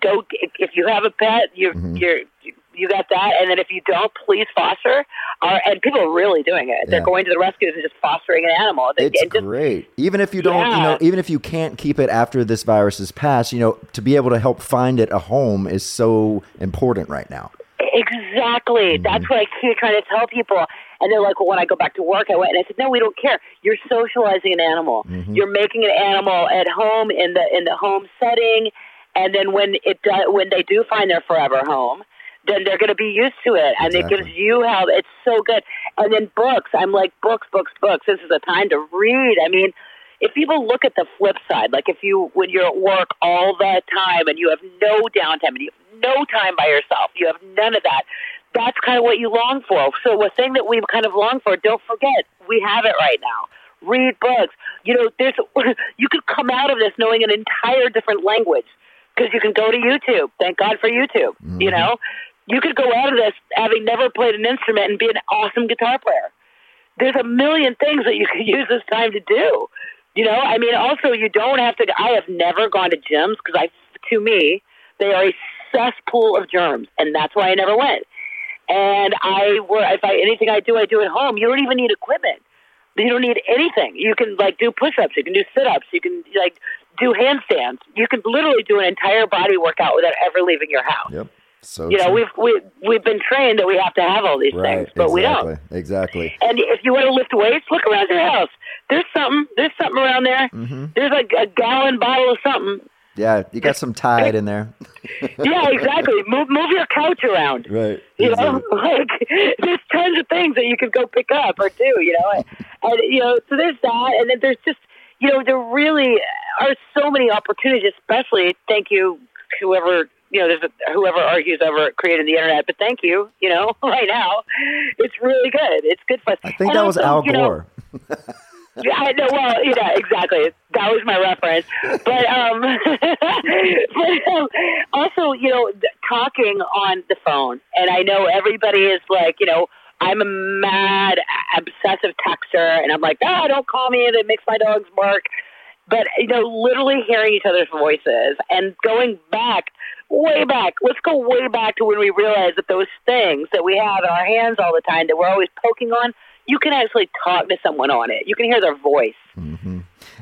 [0.00, 0.24] go
[0.58, 1.96] if you have a pet, you're Mm-hmm.
[1.96, 2.18] you're
[2.74, 3.32] you got that.
[3.40, 5.04] And then if you don't, please foster.
[5.42, 6.88] Uh, and people are really doing it.
[6.88, 8.92] They're going to the rescues and just fostering an animal.
[8.96, 9.90] They- It's just- great.
[9.96, 13.00] Even if you don't, you know, even if you can't keep it after this virus
[13.00, 16.44] is passed, you know, to be able to help find it a home is so
[16.60, 17.50] important right now.
[17.80, 18.94] Exactly.
[18.94, 19.02] Mm-hmm.
[19.02, 20.64] That's what I keep trying to tell people.
[21.00, 22.76] And they're like, well, when I go back to work, I went and I said,
[22.78, 23.40] no, we don't care.
[23.62, 25.04] You're socializing an animal.
[25.08, 25.34] Mm-hmm.
[25.34, 28.70] You're making an animal at home in the in the home setting,
[29.18, 29.98] and then when it
[30.32, 32.02] when they do find their forever home,
[32.46, 34.88] then they're going to be used to it, and it gives you help.
[34.90, 35.62] it's so good.
[35.98, 38.06] And then books, I'm like books, books, books.
[38.06, 39.36] This is a time to read.
[39.44, 39.72] I mean.
[40.20, 43.54] If people look at the flip side, like if you, when you're at work all
[43.56, 47.28] the time and you have no downtime and you have no time by yourself, you
[47.28, 48.02] have none of that,
[48.52, 49.92] that's kind of what you long for.
[50.02, 53.20] So the thing that we kind of long for, don't forget, we have it right
[53.22, 53.46] now.
[53.88, 54.52] Read books.
[54.82, 55.34] You know, there's
[55.96, 58.66] you could come out of this knowing an entire different language
[59.18, 60.30] because you can go to YouTube.
[60.38, 61.34] Thank God for YouTube.
[61.42, 61.70] You mm-hmm.
[61.70, 61.96] know,
[62.46, 65.66] you could go out of this having never played an instrument and be an awesome
[65.66, 66.30] guitar player.
[66.98, 69.66] There's a million things that you could use this time to do.
[70.14, 71.86] You know, I mean, also you don't have to.
[71.98, 73.68] I have never gone to gyms because I,
[74.10, 74.62] to me,
[74.98, 75.34] they are a
[75.70, 78.04] cesspool of germs, and that's why I never went.
[78.68, 81.36] And I were if I anything I do, I do at home.
[81.36, 82.42] You don't even need equipment.
[82.96, 83.94] You don't need anything.
[83.94, 85.14] You can like do push-ups.
[85.16, 85.86] You can do sit-ups.
[85.92, 86.58] You can like
[87.00, 87.78] do handstands.
[87.94, 91.10] You can literally do an entire body workout without ever leaving your house.
[91.12, 91.28] Yep.
[91.60, 92.14] So You know, true.
[92.14, 94.86] we've we, we've been trained that we have to have all these right.
[94.86, 95.58] things, but we don't.
[95.70, 96.36] Exactly.
[96.40, 98.50] And if you want to lift weights, look around your house.
[98.88, 99.46] There's something.
[99.56, 100.48] There's something around there.
[100.52, 100.86] Mm-hmm.
[100.94, 102.88] There's like a gallon bottle of something.
[103.16, 104.72] Yeah, you got some tide in there.
[105.38, 106.22] Yeah, exactly.
[106.26, 107.66] move move your couch around.
[107.70, 108.00] Right.
[108.18, 109.08] You know, like
[109.58, 111.84] there's tons of things that you could go pick up or do.
[111.84, 112.44] You know, and,
[112.82, 114.78] and you know, so there's that, and then there's just
[115.20, 116.16] you know, there really
[116.60, 117.92] are so many opportunities.
[117.98, 119.18] Especially, thank you,
[119.60, 123.30] whoever you know, there's a, whoever argues over creating the internet, but thank you.
[123.40, 124.42] You know, right now,
[124.98, 125.84] it's really good.
[125.84, 126.38] It's good for us.
[126.44, 127.66] I think that was Al Gore.
[128.84, 129.26] Yeah, I know.
[129.32, 130.52] Well, you know, exactly.
[130.74, 131.66] That was my reference.
[131.82, 132.60] But um,
[133.94, 134.48] but um,
[134.92, 135.72] also, you know,
[136.08, 139.66] talking on the phone, and I know everybody is like, you know,
[140.00, 141.18] I'm a mad,
[141.56, 143.98] obsessive texter, and I'm like, ah, don't call me.
[143.98, 145.24] It makes my dogs bark.
[145.88, 149.66] But you know, literally hearing each other's voices and going back,
[150.10, 150.74] way back.
[150.82, 154.10] Let's go way back to when we realized that those things that we have in
[154.10, 156.12] our hands all the time that we're always poking on,
[156.46, 158.24] you can actually talk to someone on it.
[158.26, 159.14] You can hear their voice.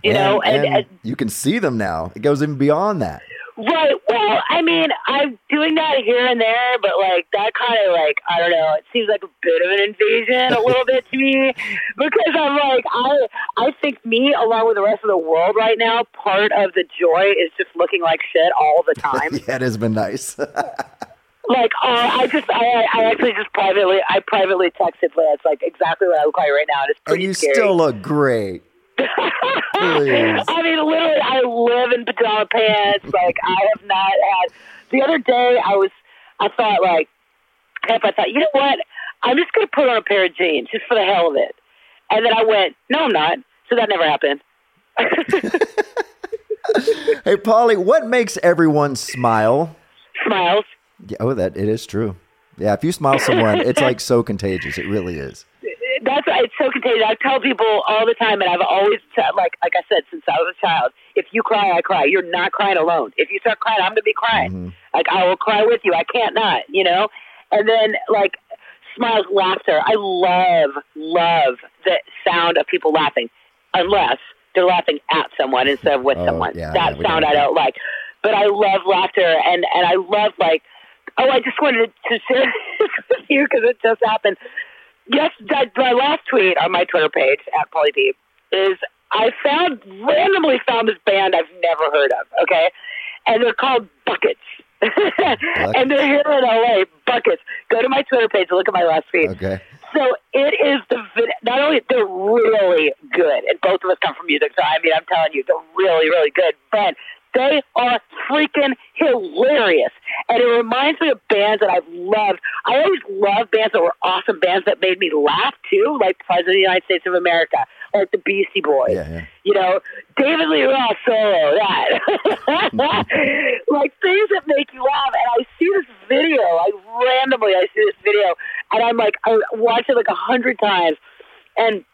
[0.05, 2.13] You know, and, and, and you can see them now.
[2.15, 3.23] It goes even beyond that.
[3.59, 3.95] Right.
[4.09, 8.21] Well, I mean, I'm doing that here and there, but like that kind of like
[8.29, 8.75] I don't know.
[8.75, 11.55] It seems like a bit of an invasion, a little bit to me,
[11.97, 15.79] because I'm like I I think me along with the rest of the world right
[15.79, 19.17] now, part of the joy is just looking like shit all the time.
[19.47, 20.39] Yeah, it has been nice.
[20.39, 26.09] like, uh, I just I I actually just privately I privately texted Lance like exactly
[26.09, 27.55] what I look like right now, and it's and you scary.
[27.55, 28.63] still look great.
[28.99, 33.05] I mean, literally, I live in pajama pants.
[33.13, 34.53] Like, I have not had.
[34.91, 35.91] The other day, I was,
[36.41, 37.09] I thought, like,
[37.89, 38.79] if I thought, you know what?
[39.23, 41.37] I'm just going to put on a pair of jeans just for the hell of
[41.37, 41.55] it.
[42.11, 43.39] And then I went, no, I'm not.
[43.69, 44.41] So that never happened.
[47.25, 49.77] Hey, Pauley, what makes everyone smile?
[50.25, 50.65] Smiles.
[51.07, 52.17] Yeah, oh, that it is true.
[52.59, 54.79] Yeah, if you smile someone, it's like so contagious.
[54.79, 55.45] It really is.
[56.03, 57.05] That's why it's so contagious.
[57.07, 60.33] I tell people all the time, and I've always like, like I said, since I
[60.33, 62.05] was a child, if you cry, I cry.
[62.05, 63.13] You're not crying alone.
[63.17, 64.75] If you start crying, I'm gonna be crying.
[64.95, 65.95] Like I will cry with you.
[65.95, 67.09] I can't not, you know.
[67.53, 68.37] And then like
[68.97, 69.81] smiles, laughter.
[69.85, 73.29] I love, love the sound of people laughing,
[73.75, 74.19] unless
[74.55, 76.53] they're laughing at someone instead of with Oh, someone.
[76.57, 77.75] yeah, that yeah, sound I don't like.
[78.23, 80.63] But I love laughter, and and I love like.
[81.19, 82.45] Oh, I just wanted to share
[82.79, 84.37] this with you because it just happened.
[85.09, 88.13] Yes, that, my last tweet on my Twitter page at Pauley P
[88.53, 88.79] is
[89.13, 92.27] I found randomly found this band I've never heard of.
[92.43, 92.71] Okay,
[93.27, 94.41] and they're called Buckets,
[94.83, 96.85] and they're here in LA.
[97.07, 97.43] Buckets.
[97.71, 98.49] Go to my Twitter page.
[98.51, 99.31] And look at my last tweet.
[99.31, 99.61] Okay.
[99.95, 104.15] So it is the vid- not only they're really good, and both of us come
[104.15, 106.97] from music, so I mean I'm telling you they're really really good, but
[107.35, 109.93] they are freaking hilarious,
[110.29, 112.41] and it reminds me of bands that I've loved.
[112.65, 116.49] I always loved bands that were awesome bands that made me laugh too, like President
[116.49, 117.59] of the United States of America,
[117.95, 118.95] like the Beastie Boys.
[118.95, 119.27] Yeah, yeah.
[119.45, 119.81] You know,
[120.17, 122.01] David Lee Roth solo, that.
[123.69, 125.15] like things that make you laugh.
[125.15, 126.71] And I see this video, I
[127.05, 128.35] randomly I see this video
[128.73, 130.97] and I'm like I watched it like a hundred times
[131.57, 131.85] and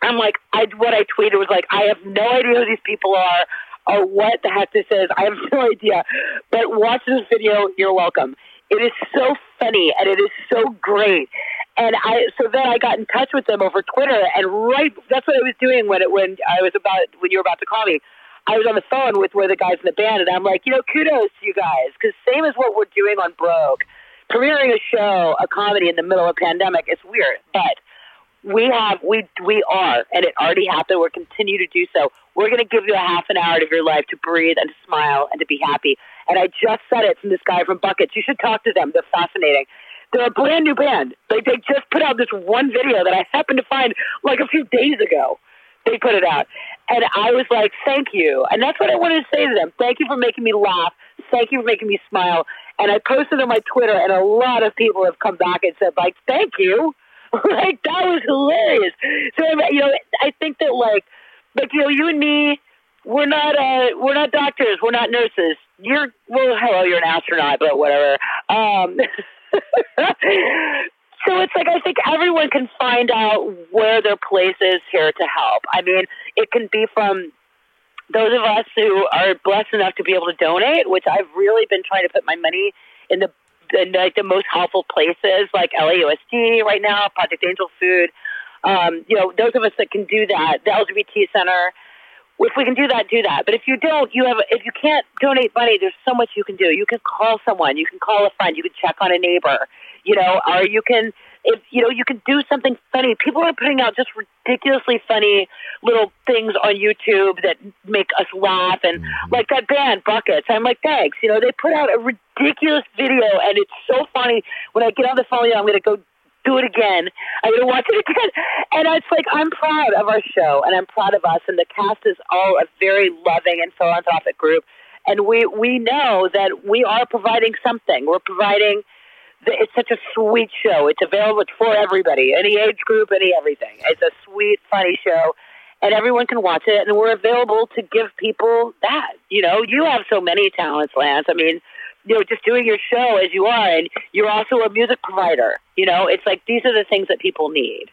[0.00, 3.14] I'm like I what I tweeted was like, I have no idea who these people
[3.14, 3.46] are
[3.88, 5.08] or what the heck this is.
[5.16, 6.04] I have no idea.
[6.50, 8.36] But watch this video, you're welcome.
[8.70, 11.28] It is so funny and it is so great.
[11.78, 15.26] And I so then I got in touch with them over Twitter, and right that's
[15.28, 17.66] what I was doing when it when I was about when you were about to
[17.66, 18.00] call me.
[18.48, 20.42] I was on the phone with one of the guys in the band, and I'm
[20.42, 23.86] like, you know, kudos to you guys because same as what we're doing on Broke,
[24.26, 27.78] premiering a show, a comedy in the middle of a pandemic, it's weird, but
[28.48, 31.00] we have we we are, and it already happened.
[31.00, 32.10] We're continue to do so.
[32.34, 34.70] We're going to give you a half an hour of your life to breathe and
[34.70, 35.96] to smile and to be happy.
[36.28, 38.14] And I just said it from this guy from Buckets.
[38.14, 38.92] You should talk to them.
[38.94, 39.64] They're fascinating.
[40.12, 41.14] They're a brand new band.
[41.30, 43.94] Like they just put out this one video that I happened to find
[44.24, 45.38] like a few days ago.
[45.84, 46.46] They put it out.
[46.88, 48.46] And I was like, thank you.
[48.50, 49.72] And that's what I wanted to say to them.
[49.78, 50.92] Thank you for making me laugh.
[51.30, 52.46] Thank you for making me smile.
[52.78, 55.74] And I posted on my Twitter, and a lot of people have come back and
[55.78, 56.94] said, like, thank you.
[57.50, 58.94] like, that was hilarious.
[59.38, 61.04] So, you know, I think that, like,
[61.56, 62.60] like, you know, you and me,
[63.04, 64.78] we're not, uh, we're not doctors.
[64.82, 65.56] We're not nurses.
[65.78, 68.18] You're, well, hello, you're an astronaut, but whatever.
[68.48, 68.98] Um,
[71.26, 75.24] so it's like I think everyone can find out where their place is here to
[75.24, 75.64] help.
[75.72, 76.04] I mean,
[76.36, 77.32] it can be from
[78.12, 81.66] those of us who are blessed enough to be able to donate, which I've really
[81.68, 82.72] been trying to put my money
[83.10, 83.30] in the
[83.72, 88.10] in like the most helpful places, like LAUSD right now, Project Angel Food.
[88.64, 91.72] Um, you know, those of us that can do that, the LGBT Center.
[92.40, 93.42] If we can do that, do that.
[93.46, 94.36] But if you don't, you have.
[94.50, 96.66] If you can't donate money, there's so much you can do.
[96.66, 97.76] You can call someone.
[97.76, 98.56] You can call a friend.
[98.56, 99.66] You can check on a neighbor.
[100.04, 101.12] You know, or you can
[101.44, 103.14] if you know you can do something funny.
[103.18, 105.48] People are putting out just ridiculously funny
[105.82, 107.56] little things on YouTube that
[107.86, 110.46] make us laugh, and like that band Buckets.
[110.48, 111.18] I'm like, thanks.
[111.22, 111.98] You know, they put out a
[112.40, 114.42] ridiculous video, and it's so funny.
[114.72, 115.96] When I get on the phone, I'm going to go
[116.44, 117.08] do it again.
[117.44, 118.30] I'm going to watch it again,
[118.72, 121.66] and it's like I'm proud of our show, and I'm proud of us, and the
[121.74, 124.64] cast is all a very loving and philanthropic group,
[125.06, 128.06] and we we know that we are providing something.
[128.06, 128.82] We're providing
[129.46, 130.88] it's such a sweet show.
[130.88, 133.78] It's available for everybody, any age group, any everything.
[133.86, 135.34] It's a sweet, funny show,
[135.80, 136.88] and everyone can watch it.
[136.88, 139.12] And we're available to give people that.
[139.30, 141.26] You know, you have so many talents, Lance.
[141.28, 141.60] I mean,
[142.08, 145.58] you know, just doing your show as you are, and you're also a music provider.
[145.76, 147.86] You know, it's like these are the things that people need.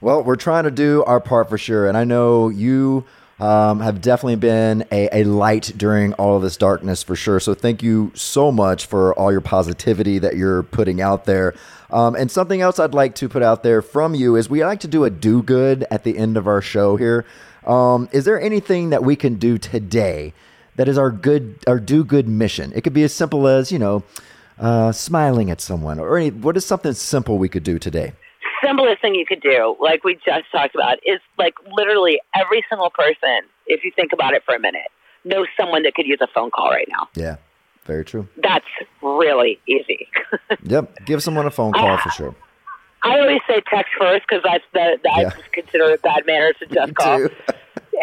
[0.00, 3.04] Well, we're trying to do our part for sure, and I know you
[3.40, 7.38] um, have definitely been a, a, light during all of this darkness for sure.
[7.38, 11.54] So thank you so much for all your positivity that you're putting out there.
[11.90, 14.80] Um, and something else I'd like to put out there from you is we like
[14.80, 17.24] to do a do good at the end of our show here.
[17.64, 20.32] Um, is there anything that we can do today
[20.78, 22.72] that is our good, our do good mission?
[22.74, 24.02] It could be as simple as you know,
[24.58, 28.14] uh, smiling at someone, or any, what is something simple we could do today?
[28.64, 32.90] simplest thing you could do, like we just talked about, is like literally every single
[32.90, 34.90] person, if you think about it for a minute,
[35.24, 37.08] knows someone that could use a phone call right now.
[37.14, 37.36] Yeah,
[37.84, 38.28] very true.
[38.42, 38.66] That's
[39.02, 40.08] really easy.
[40.62, 42.34] yep, give someone a phone call uh, for sure.
[43.04, 45.28] I always say text first because that's the, the yeah.
[45.28, 47.28] I consider it bad manners to just call.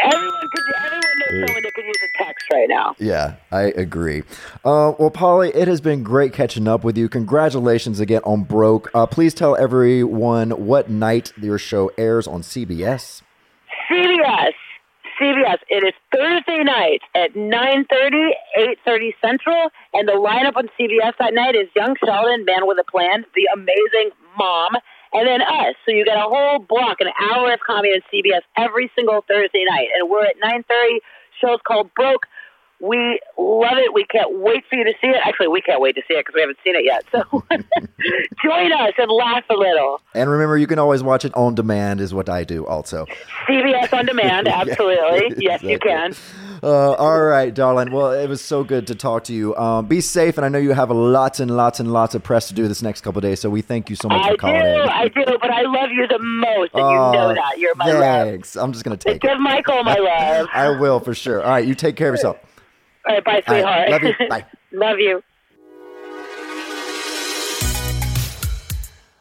[0.03, 2.95] Everyone could everyone knows someone that could use a text right now.
[2.99, 4.23] Yeah, I agree.
[4.63, 7.09] Uh, well, Pauley, it has been great catching up with you.
[7.09, 8.89] Congratulations again on Broke.
[8.93, 13.21] Uh, please tell everyone what night your show airs on CBS.
[13.89, 14.53] CBS.
[15.19, 15.59] CBS.
[15.69, 18.31] It is Thursday night at 9.30,
[18.85, 22.83] 8.30 Central, and the lineup on CBS that night is Young Sheldon, Man with a
[22.91, 24.71] Plan, The Amazing Mom,
[25.15, 25.75] and then us.
[25.85, 29.63] So you get a whole block, an hour of comedy on CBS every single Thursday
[29.67, 29.87] night.
[29.97, 30.99] And we're at 9.30.
[31.41, 32.27] Show's called Broke.
[32.81, 33.93] We love it.
[33.93, 35.15] We can't wait for you to see it.
[35.25, 37.05] Actually, we can't wait to see it because we haven't seen it yet.
[37.09, 37.23] So
[38.43, 40.01] join us and laugh a little.
[40.13, 43.05] And remember, you can always watch it on demand, is what I do also.
[43.47, 45.29] CBS on demand, absolutely.
[45.29, 45.71] yeah, yes, exactly.
[45.71, 46.15] you can.
[46.63, 47.91] Uh, all right, darling.
[47.91, 49.55] Well, it was so good to talk to you.
[49.55, 52.47] Um, be safe, and I know you have lots and lots and lots of press
[52.49, 53.39] to do this next couple days.
[53.39, 54.81] So we thank you so much I for calling I do.
[54.89, 57.57] I do, but I love you the most, and you know that.
[57.59, 58.55] You're my thanks.
[58.55, 58.63] love.
[58.65, 59.39] I'm just gonna take Give it.
[59.39, 60.47] Michael my love.
[60.53, 61.43] I will for sure.
[61.43, 62.37] All right, you take care of yourself.
[63.07, 63.65] All right, bye, sweetheart.
[63.65, 64.13] Right, love you.
[64.29, 64.45] Bye.
[64.71, 65.23] love you.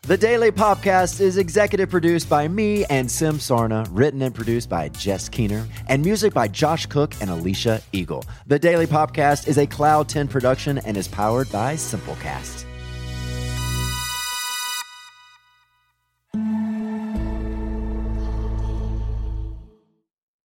[0.06, 4.90] The Daily Popcast is executive produced by me and Sim Sarna, written and produced by
[4.90, 8.22] Jess Keener, and music by Josh Cook and Alicia Eagle.
[8.46, 12.63] The Daily Popcast is a Cloud 10 production and is powered by Simplecast.